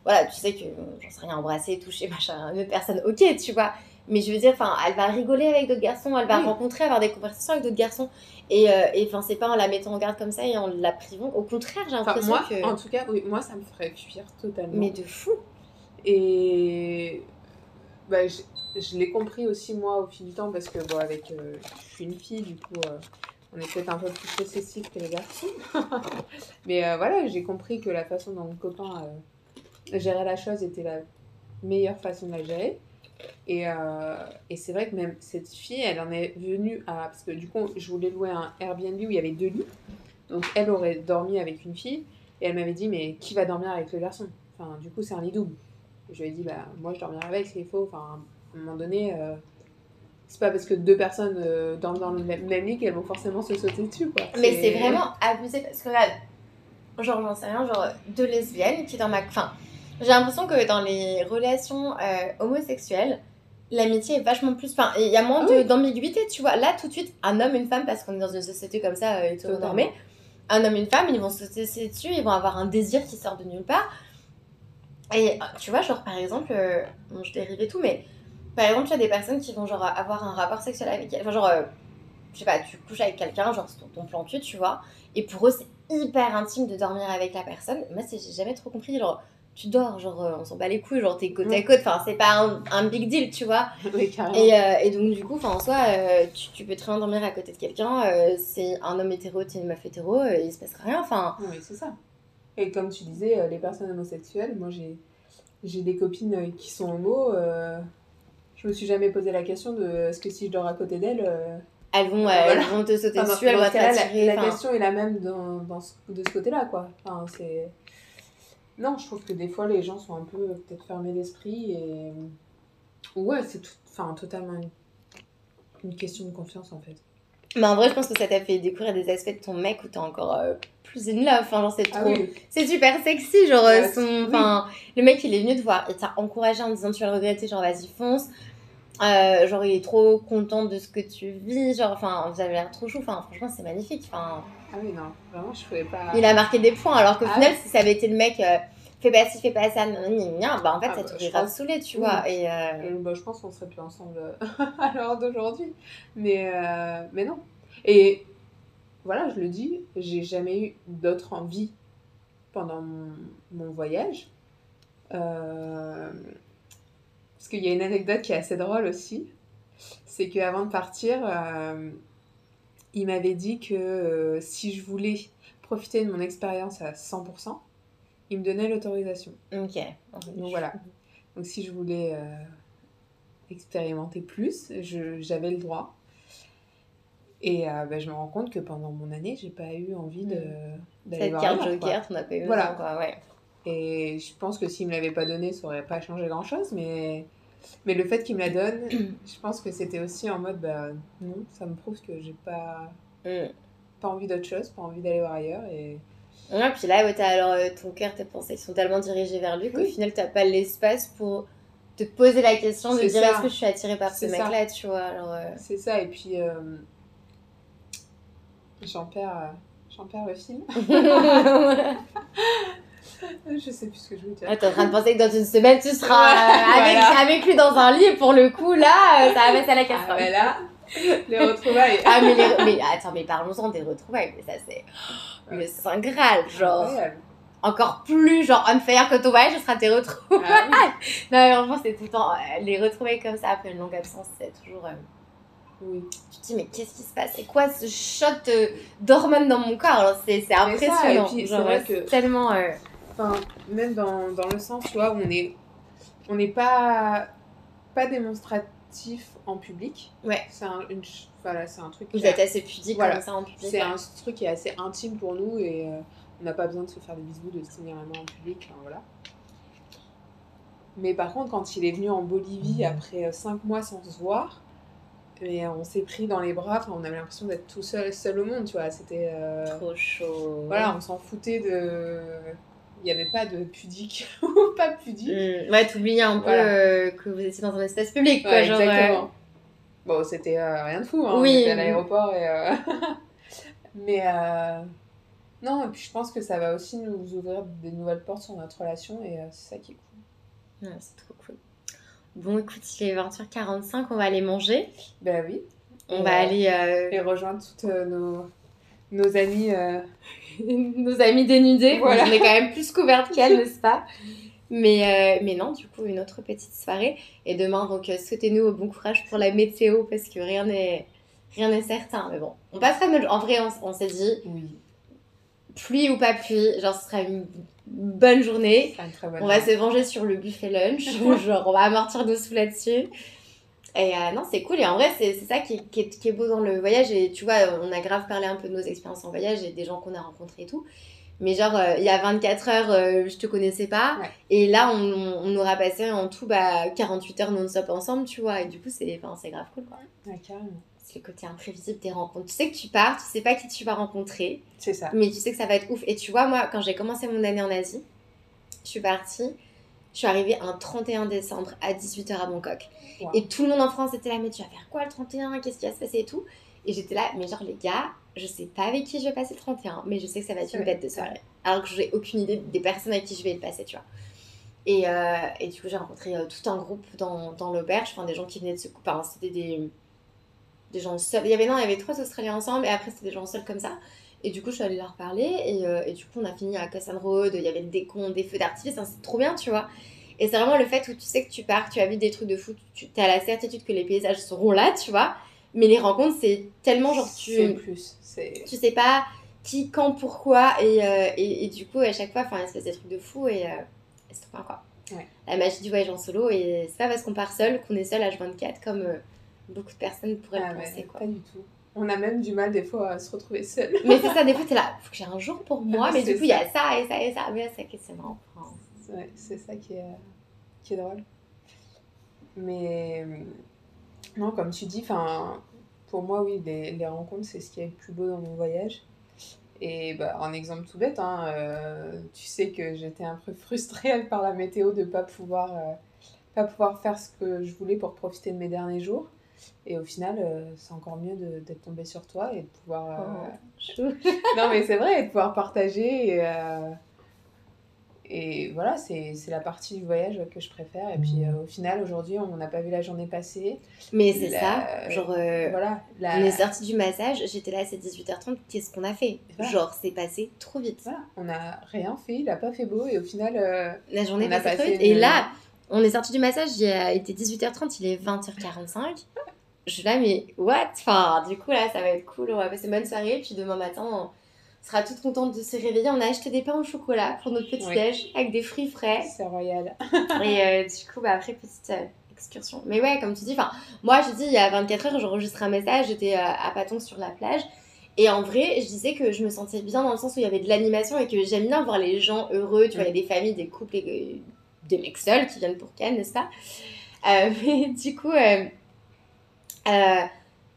[0.05, 3.53] voilà, tu sais que, euh, j'en sais rien, embrasser, toucher, machin, une personne, ok, tu
[3.53, 3.73] vois.
[4.11, 6.45] Mais je veux dire, enfin, elle va rigoler avec d'autres garçons, elle va Oui.
[6.45, 8.11] rencontrer, avoir des conversations avec d'autres garçons.
[8.51, 10.67] Et, euh, et enfin, c'est pas en la mettant en garde comme ça et en
[10.67, 11.29] la privant.
[11.29, 12.65] Au contraire, j'ai l'impression que.
[12.65, 14.73] en tout cas, oui, moi, ça me ferait fuir totalement.
[14.75, 15.31] Mais de fou.
[16.05, 17.23] Et
[18.09, 18.43] bah, je,
[18.81, 21.31] je l'ai compris aussi, moi, au fil du temps, parce que, bon, avec.
[21.31, 22.75] euh, je suis une fille, du coup.
[22.87, 22.99] euh,
[23.57, 25.47] on est peut-être un peu plus possessif que les garçons.
[26.67, 29.05] Mais euh, voilà, j'ai compris que la façon dont mon copain
[29.93, 30.99] euh, gérait la chose était la
[31.63, 32.79] meilleure façon de la gérer.
[33.47, 34.17] Et, euh,
[34.49, 37.09] et c'est vrai que même cette fille, elle en est venue à.
[37.09, 39.67] Parce que du coup, je voulais louer un Airbnb où il y avait deux lits.
[40.29, 42.05] Donc elle aurait dormi avec une fille.
[42.41, 44.29] Et elle m'avait dit, mais qui va dormir avec le garçon?
[44.59, 45.55] Enfin, du coup, c'est un lit double.
[46.13, 47.89] Je lui ai dit, bah, moi, je dormirai avec, c'est faux.
[47.93, 48.21] Enfin,
[48.55, 49.35] à un moment donné, euh,
[50.27, 53.43] c'est pas parce que deux personnes euh, dorment dans le même lit qu'elles vont forcément
[53.43, 54.27] se sauter dessus, quoi.
[54.39, 56.07] Mais c'est vraiment abusé parce que là,
[56.99, 59.21] genre, j'en sais rien, genre, deux lesbiennes qui dans ma.
[59.21, 59.53] Enfin,
[60.01, 63.21] j'ai l'impression que dans les relations euh, homosexuelles,
[63.71, 64.73] l'amitié est vachement plus.
[64.73, 66.57] Enfin, il y a moins de- d'ambiguïté, tu vois.
[66.57, 68.97] Là, tout de suite, un homme, une femme, parce qu'on est dans une société comme
[68.97, 69.93] ça, euh, hétéronormée,
[70.49, 73.17] un homme, une femme, ils vont se sauter dessus, ils vont avoir un désir qui
[73.17, 73.89] sort de nulle part.
[75.15, 78.05] Et euh, tu vois, genre, par exemple, euh, bon, je dérive et tout, mais
[78.57, 81.15] par exemple, tu as des personnes qui vont, genre, avoir un rapport sexuel avec.
[81.21, 81.47] Enfin, genre.
[81.47, 81.63] euh,
[82.33, 84.83] je sais pas, tu couches avec quelqu'un, genre c'est ton, ton plan cul, tu vois,
[85.17, 87.79] et pour eux c'est hyper intime de dormir avec la personne.
[87.93, 89.21] Moi, c'est- j'ai jamais trop compris, genre
[89.55, 92.01] tu dors, genre euh, on s'en bat les couilles, genre t'es côte à côte, enfin
[92.05, 93.69] c'est pas un, un big deal, tu vois.
[93.95, 94.15] Oui.
[94.35, 97.23] Et, euh, et donc du coup, en soi, euh, tu, tu peux très bien dormir
[97.25, 98.03] à côté de quelqu'un,
[98.39, 101.37] c'est un homme hétéro, t'es une meuf hétéro, il se passe rien, enfin.
[101.41, 101.93] Oui, c'est ça.
[102.57, 104.97] Et comme tu disais, les personnes homosexuelles, moi j'ai
[105.63, 107.35] j'ai des copines qui sont homos.
[107.35, 107.79] euh,
[108.57, 110.99] je me suis jamais posé la question de est-ce que si je dors à côté
[110.99, 111.31] d'elles.
[111.93, 112.53] Elles vont, Voilà.
[112.53, 114.27] elles vont te sauter enfin, dessus, elles vont t'attirer.
[114.27, 116.89] la, la question est la même dans, dans ce- de ce côté-là, quoi.
[117.05, 117.69] Enfin, c'est.
[118.81, 121.73] Non, je trouve que des fois les gens sont un peu euh, peut-être fermés d'esprit
[121.73, 122.13] et.
[123.15, 123.71] Ouais, c'est tout...
[123.89, 124.69] enfin, totalement une...
[125.85, 126.97] une question de confiance en fait.
[127.57, 129.83] Mais en vrai, je pense que ça t'a fait découvrir des aspects de ton mec
[129.85, 133.47] où t'es encore euh, plus in love, enfin genre c'est Ah oui, C'est super sexy,
[133.49, 134.25] genre euh, Ouais, son, oui.
[134.29, 134.67] enfin,
[134.97, 137.17] le mec il est venu te voir et t'a encouragé en disant tu vas le
[137.17, 138.27] regretter, genre vas-y fonce.
[139.03, 142.53] Euh, genre il est trop content de ce que tu vis, genre enfin vous avez
[142.53, 144.05] l'air trop chou, enfin franchement c'est magnifique.
[144.13, 146.13] Enfin, ah oui, non, vraiment, je pouvais pas.
[146.17, 147.59] il a marqué des points alors qu'au Ah final ouais.
[147.63, 148.59] si ça avait été le mec euh,
[149.01, 151.31] fais pas ci, fais pas ça, nan, nan, bah en fait Ah ça bah, t'aurait
[151.31, 152.03] grave pense- saoulé, tu oui.
[152.05, 152.29] vois.
[152.29, 154.47] Et euh, Et, bah, je pense qu'on serait plus ensemble euh,
[154.79, 155.73] à l'heure d'aujourd'hui.
[156.17, 157.39] Mais, euh, mais non.
[157.85, 158.27] Et
[159.05, 161.73] voilà, je le dis, j'ai jamais eu d'autre envie
[162.53, 163.13] pendant mon,
[163.53, 164.29] mon voyage.
[165.15, 166.11] Euh,
[167.39, 169.29] parce qu'il y a une anecdote qui est assez drôle aussi.
[170.05, 171.91] C'est qu'avant de partir, euh,
[172.95, 175.17] il m'avait dit que euh, si je voulais
[175.63, 177.57] profiter de mon expérience à 100%,
[178.31, 179.33] il me donnait l'autorisation.
[179.53, 179.79] ok.
[180.37, 180.73] Donc voilà.
[181.37, 182.37] Donc si je voulais euh,
[183.51, 184.73] expérimenter plus,
[185.21, 185.95] j'avais le droit.
[187.43, 190.27] Et euh, bah, je me rends compte que pendant mon année, j'ai pas eu envie
[190.27, 190.37] de
[191.07, 192.73] d'aller Cette voir carte joker, pas eu Voilà.
[192.73, 193.17] besoin, quoi, ouais.
[193.67, 196.73] Et je pense que s'il me l'avait pas donné, ça aurait pas changé grand chose.
[196.73, 197.25] Mais,
[197.85, 200.89] mais le fait qu'il me la donne, je pense que c'était aussi en mode bah
[201.21, 202.91] non, ça me prouve que j'ai pas.
[203.25, 203.49] Mm.
[204.01, 205.65] pas envie d'autre chose, pas envie d'aller voir ailleurs.
[205.71, 205.99] Et...
[206.53, 209.57] Ouais, puis là, ouais, t'as- alors, euh, ton cœur, tes pensées sont tellement dirigées vers
[209.59, 209.91] lui qu'au Oui.
[209.93, 211.47] final, t'as pas l'espace pour
[211.97, 214.87] te poser la question de dire est-ce que je suis attirée par ce mec-là, tu
[214.87, 215.01] vois.
[215.01, 216.55] Euh, C'est ça, et puis euh,
[218.83, 219.53] j'en perds, euh,
[219.95, 220.63] j'en perds le film.
[223.51, 224.49] je sais plus ce que je voulais dire.
[224.51, 227.19] Ah, t'es en train de penser que dans une semaine, tu seras euh, avec, voilà.
[227.21, 228.87] avec lui dans un lit, et pour le coup, là,
[229.23, 230.17] euh, ça va à la Ah, casserole.
[230.19, 230.57] bah là,
[231.29, 232.01] les retrouvailles.
[232.05, 234.85] Ah, mais, les- mais attends, mais parlons-en des retrouvailles, mais ça, c'est
[235.51, 237.17] le Saint Graal, genre, Incroyable.
[237.63, 240.49] encore plus, genre, on fire que ton voyage, ce sera tes retrouvailles.
[240.49, 240.77] Ah oui.
[241.33, 243.95] Non, mais franchement, c'est tout le temps, euh, les retrouvailles comme ça, après une longue
[243.95, 244.85] absence, c'est toujours...
[244.87, 244.91] euh,
[245.83, 246.03] Oui.
[246.33, 247.33] tu te dis, mais qu'est-ce qui se passe?
[247.37, 248.67] C'est quoi ce shot euh,
[249.01, 250.17] d'hormones dans mon corps?
[250.27, 251.27] C'est impressionnant.
[251.29, 252.53] c'est vrai que- tellement...
[252.53, 252.69] euh,
[253.21, 255.55] Enfin, même dans, dans le sens, tu vois, où on est,
[256.29, 257.29] on n'est pas,
[257.95, 260.13] pas démonstratif en public.
[260.25, 260.41] Ouais.
[260.51, 261.03] C'est un, une
[261.43, 262.09] voilà, c'est un truc.
[262.13, 263.15] Vous a- êtes assez pudique Voilà.
[263.17, 263.59] comme ça en public.
[263.71, 266.01] C'est un truc qui est assez intime pour nous et euh,
[266.41, 268.25] on n'a pas besoin de se faire des bisous, de se tenir la main en
[268.25, 268.71] public.
[268.83, 269.01] voilà.
[270.97, 274.61] Mais par contre, quand il est venu en Bolivie après 5 mois sans se voir,
[275.41, 278.39] et on s'est pris dans les bras, enfin, on avait l'impression d'être tout seul, seul
[278.41, 278.91] au monde, tu vois.
[278.91, 279.31] C'était.
[279.33, 280.65] euh, Trop chaud.
[280.67, 282.21] Voilà, on s'en foutait de.
[283.03, 285.29] Il n'y avait pas de pudique ou pas pudique.
[285.29, 286.65] Mm, ouais, t'oublies un peu Voilà.
[286.65, 288.51] euh, que vous étiez dans un espace public, quoi.
[288.53, 289.31] Ouais, genre, exactement.
[290.07, 291.41] Bon, c'était euh, rien de fou, hein.
[291.41, 291.55] Oui.
[291.57, 292.49] on était à l'aéroport et.
[292.49, 292.75] euh,
[293.95, 294.23] Mais.
[294.25, 294.81] euh,
[295.63, 298.55] Non, et puis je pense que ça va aussi nous ouvrir des nouvelles portes sur
[298.57, 300.89] notre relation et euh, c'est ça qui est cool.
[300.89, 301.57] euh, ouais, c'est trop cool.
[302.37, 304.89] Bon, écoute, il est 20h45, on va aller manger.
[305.21, 305.63] Ben oui.
[306.09, 308.47] On Et, va euh, aller euh, Et rejoindre toutes euh, nos,
[309.13, 309.73] nos amies.
[309.75, 310.01] euh,
[310.65, 311.99] nos amis dénudés.
[311.99, 312.25] Voilà.
[312.27, 314.05] on est quand même plus couvertes qu'elles, n'est-ce pas?
[314.71, 317.17] Mais, euh, mais non, du coup, une autre petite soirée.
[317.47, 321.07] Et demain, donc, euh, souhaitez-nous bon courage pour la météo parce que rien n'est
[321.57, 322.29] rien n'est certain.
[322.31, 323.29] Mais bon, on passera notre...
[323.33, 324.69] En vrai, on, on s'est dit, Oui.
[325.75, 327.47] pluie ou pas pluie, genre, ce sera une
[327.89, 328.95] bonne journée.
[328.99, 331.05] Une bonne On va se venger sur le buffet lunch.
[331.45, 333.09] genre, on va amortir nos sous là-dessus.
[333.97, 334.79] Et euh, non, c'est cool.
[334.81, 336.79] Et en vrai, c'est c'est ça qui est, qui, est, qui est beau dans le
[336.79, 337.11] voyage.
[337.11, 339.73] Et tu vois, on a grave parlé un peu de nos expériences en voyage et
[339.73, 340.85] des gens qu'on a rencontrés et tout.
[341.41, 344.19] Mais genre, euh, il y a 24 heures, euh, je te connaissais pas.
[344.21, 344.31] Ouais.
[344.51, 348.61] Et là, on, on aura passé en tout bah, 48 heures non-stop ensemble, tu vois.
[348.61, 349.99] Et du coup, c'est enfin, c'est grave cool, quoi.
[350.27, 350.39] Ouais.
[351.03, 352.47] C'est le côté imprévisible des rencontres.
[352.47, 354.63] Tu sais que tu pars, tu sais pas qui tu vas rencontrer.
[354.79, 355.11] C'est ça.
[355.13, 356.05] Mais tu sais que ça va être ouf.
[356.07, 358.03] Et tu vois, moi, quand j'ai commencé mon année en Asie,
[358.85, 359.51] je suis partie,
[360.13, 362.89] je suis arrivée un 31 décembre à 18h à Bangkok.
[363.21, 363.31] Wow.
[363.35, 365.61] Et tout le monde en France était là, mais tu vas faire quoi le 31
[365.61, 366.45] Qu'est-ce qui va se passer et tout?
[366.87, 369.55] Et j'étais là, mais genre, les gars, je sais pas avec qui je vais passer
[369.55, 371.41] le 31, mais je sais que ça va être une bête de soirée.
[371.63, 374.05] Alors que j'ai aucune idée des personnes avec qui je vais le passer, tu vois.
[374.87, 378.25] Et, euh, et du coup, j'ai rencontré euh, tout un groupe dans, dans l'auberge, enfin,
[378.25, 379.11] des gens qui venaient de se couper.
[379.11, 379.91] Enfin, c'était des,
[380.93, 381.43] des gens seuls.
[381.45, 383.47] Il y avait, non, il y avait trois Australiens ensemble, et après, c'était des gens
[383.47, 383.99] seuls comme ça.
[384.43, 386.55] Et du coup, je suis allée leur parler, et, euh, et du coup, on a
[386.55, 389.37] fini à Custom Road, il y avait des cons, des feux d'artifice, hein, c'est trop
[389.39, 389.89] bien, tu vois.
[390.39, 392.31] Et c'est vraiment le fait où tu sais que tu pars, tu as vu des
[392.31, 395.35] trucs de fou, tu as la certitude que les paysages seront là, tu vois.
[395.75, 398.17] Mais les rencontres, c'est tellement genre tu C'est plus.
[398.23, 398.65] C'est.
[398.67, 399.25] tu sais pas
[399.63, 402.73] qui, quand, pourquoi, et, euh, et, et du coup, à chaque fois, enfin, il se
[402.73, 404.83] passe des trucs de fou et, euh, et c'est trop bien, quoi.
[405.13, 405.27] Ouais.
[405.47, 408.05] La magie du voyage en solo, et c'est pas parce qu'on part seul qu'on est
[408.05, 409.05] seul à 24 comme
[409.69, 411.21] beaucoup de personnes pourraient Ah le ouais, penser, quoi.
[411.21, 411.63] pas du tout.
[411.97, 413.93] On a même du mal des fois à se retrouver seul.
[414.05, 416.23] Mais c'est ça, des fois, t'es là, faut que j'ai un jour pour moi, mais
[416.23, 416.99] du coup, il y a ça.
[416.99, 417.51] et ça et ça.
[417.53, 418.39] Mais c'est c'est marrant.
[419.13, 420.17] Ouais, c'est ça qui est,
[420.85, 421.23] qui est drôle.
[422.57, 423.27] Mais
[424.37, 425.61] non, comme tu dis, enfin,
[426.09, 428.55] pour moi, oui, les, les rencontres, c'est ce qui est le plus beau dans mon
[428.55, 429.03] voyage.
[429.81, 434.25] Et bah, un exemple tout bête, hein, euh, tu sais que j'étais un peu frustrée
[434.25, 435.93] par la météo de ne pas pouvoir, euh,
[436.55, 439.29] pas pouvoir faire ce que je voulais pour profiter de mes derniers jours.
[439.87, 443.11] Et au final, euh, c'est encore mieux d'être tombée sur toi et de pouvoir.
[443.11, 443.25] euh,
[443.79, 444.03] chou.
[444.57, 446.29] non, mais c'est vrai, et de pouvoir partager.
[446.37, 446.91] Et, euh,
[448.33, 451.11] et voilà, c'est la partie du voyage que je préfère.
[451.11, 453.81] Et puis euh, au final, aujourd'hui, on n'a pas vu la journée passer.
[454.13, 456.01] Mais c'est ça, genre, Voilà.
[456.21, 456.37] La...
[456.37, 459.41] on est sorti du massage, j'étais là, c'est 18h30, qu'est-ce qu'on a fait?
[459.57, 459.73] Voilà.
[459.73, 461.01] Genre, c'est passé trop vite.
[461.03, 463.07] voilà, on n'a rien fait, il n'a pas fait beau.
[463.09, 463.55] Et au final,
[464.13, 465.03] La journée On a trop passé vite.
[465.03, 465.49] Et là,
[465.91, 469.25] on est sorti du massage, il a été 18h30, il est 20h45.
[469.87, 470.91] Je suis là, mais what?
[470.93, 473.41] Enfin, du coup, là, ça va être cool, on va passer une bonne soirée.
[473.45, 474.31] Puis demain matin, on
[474.87, 476.11] sera toutes contentes de se réveiller.
[476.11, 479.25] On a acheté des pains au chocolat pour notre petit-déj avec des fruits frais.
[479.37, 479.97] c'est royal.
[480.45, 482.83] Et euh, du coup, bah, après, petite euh, excursion.
[482.87, 483.71] Mais ouais, comme tu dis, enfin,
[484.05, 487.01] moi, je dis, il y a 24 heures, j'enregistrais un message, j'étais euh, à Paton
[487.01, 487.63] sur la plage.
[488.17, 490.43] Et en vrai, je disais que je me sentais bien dans le sens où il
[490.43, 492.89] y avait de l'animation et que j'aime bien voir les gens heureux.
[492.89, 494.41] Tu vois, il y a des familles, des couples, et,
[494.91, 496.49] des mecs seuls qui viennent pour Cannes, n'est-ce pas?
[497.27, 498.65] Euh, Mais du coup, euh,
[499.89, 500.21] euh,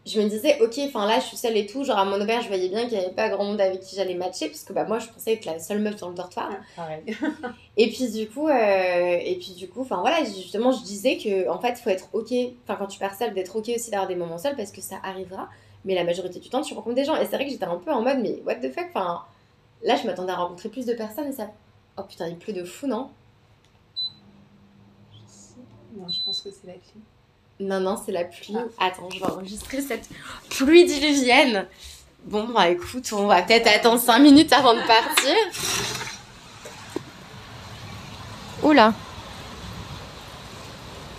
[0.06, 1.84] je me disais, ok, enfin là, je suis seule et tout.
[1.84, 3.96] Genre, à mon auberge, je voyais bien qu'il n'y avait pas grand monde avec qui
[3.96, 6.50] j'allais matcher, parce que bah, moi, je pensais être la seule meuf dans le dortoir.
[6.76, 7.04] Pareil.
[7.78, 11.60] Et puis, du coup, et puis, du coup, enfin voilà, justement, je disais que, en
[11.60, 12.34] fait, il faut être ok,
[12.64, 14.98] enfin, quand tu pars seule, d'être ok aussi d'avoir des moments seuls, parce que ça
[15.04, 15.50] arrivera.
[15.86, 17.16] Mais la majorité du temps, tu rencontres des gens.
[17.16, 19.24] Et c'est vrai que j'étais un peu en mode, mais what the fuck, enfin,
[19.84, 21.50] là, je m'attendais à rencontrer plus de personnes et ça.
[21.98, 23.10] Oh putain, il pleut de fou, non?
[25.96, 27.02] Non, je pense que c'est la clé.
[27.60, 28.56] Non, non, c'est la pluie.
[28.80, 30.10] Attends, je vais enregistrer cette
[30.50, 31.68] pluie diluvienne.
[32.26, 35.36] Bon, bah écoute, on va peut-être attendre 5 minutes avant de partir.
[38.64, 38.94] Oula.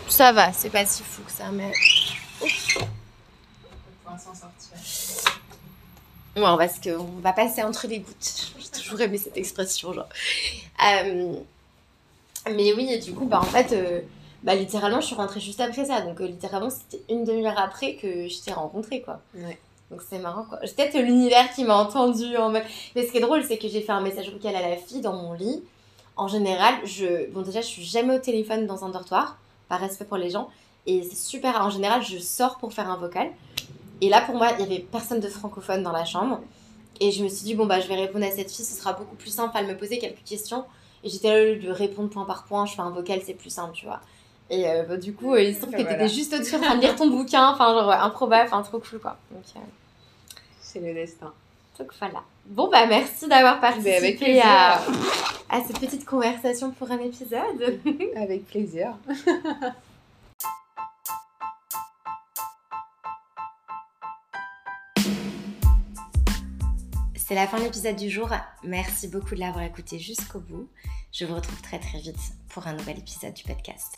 [0.09, 1.73] Ça va, c'est pas si fou que ça, mais.
[2.41, 2.87] On va
[4.03, 5.33] pouvoir s'en sortir.
[6.37, 8.53] Ouais, on va, se- on va passer entre les gouttes.
[8.59, 10.09] J'ai toujours aimé cette expression, genre.
[10.85, 11.35] Euh,
[12.51, 14.01] Mais oui, et du coup, bah en fait, euh,
[14.45, 16.03] bah, littéralement, je suis rentrée juste après ça.
[16.03, 19.21] Donc, euh, littéralement, c'était une demi-heure après que je t'ai rencontrée, quoi.
[19.35, 19.59] Ouais.
[19.91, 20.59] Donc, c'est marrant, quoi.
[20.65, 22.63] C'est peut-être l'univers qui m'a entendu en mode.
[22.95, 25.01] Mais ce qui est drôle, c'est que j'ai fait un message vocal à la fille
[25.01, 25.63] dans mon lit.
[26.17, 27.31] En général, je.
[27.31, 29.39] Bon, déjà, je suis jamais au téléphone dans un dortoir,
[29.71, 30.51] par respect pour les gens.
[30.87, 31.59] Et c'est super.
[31.63, 33.31] En général, je sors pour faire un vocal.
[34.03, 36.41] Et là, pour moi, il y avait personne de francophone dans la chambre.
[37.01, 38.93] Et je me suis dit, bon, bah, je vais répondre à cette fille, ce sera
[38.93, 39.57] beaucoup plus simple.
[39.59, 40.65] Elle me posait quelques questions.
[41.03, 43.73] Et j'étais là, de répondre point par point, je fais un vocal, c'est plus simple,
[43.73, 44.01] tu vois.
[44.51, 45.95] Et euh, bah, du coup, euh, il se trouve que Voilà.
[45.95, 48.79] t'étais juste au-dessus en train de lire ton bouquin, enfin, genre, ouais, improbable, enfin, trop
[48.79, 49.17] cool, quoi.
[49.31, 49.61] Donc, euh,
[50.61, 51.33] C'est le destin.
[51.79, 52.23] donc voilà.
[52.47, 54.43] Bon, bah, merci d'avoir avec participé plaisir.
[54.47, 54.75] à,
[55.49, 57.81] à cette petite conversation pour un épisode.
[58.17, 58.93] Avec plaisir.
[67.35, 68.31] C'est la fin de l'épisode du jour.
[68.63, 70.69] Merci beaucoup de l'avoir écouté jusqu'au bout.
[71.11, 72.15] Je vous retrouve très très vite
[72.49, 73.97] pour un nouvel épisode du podcast.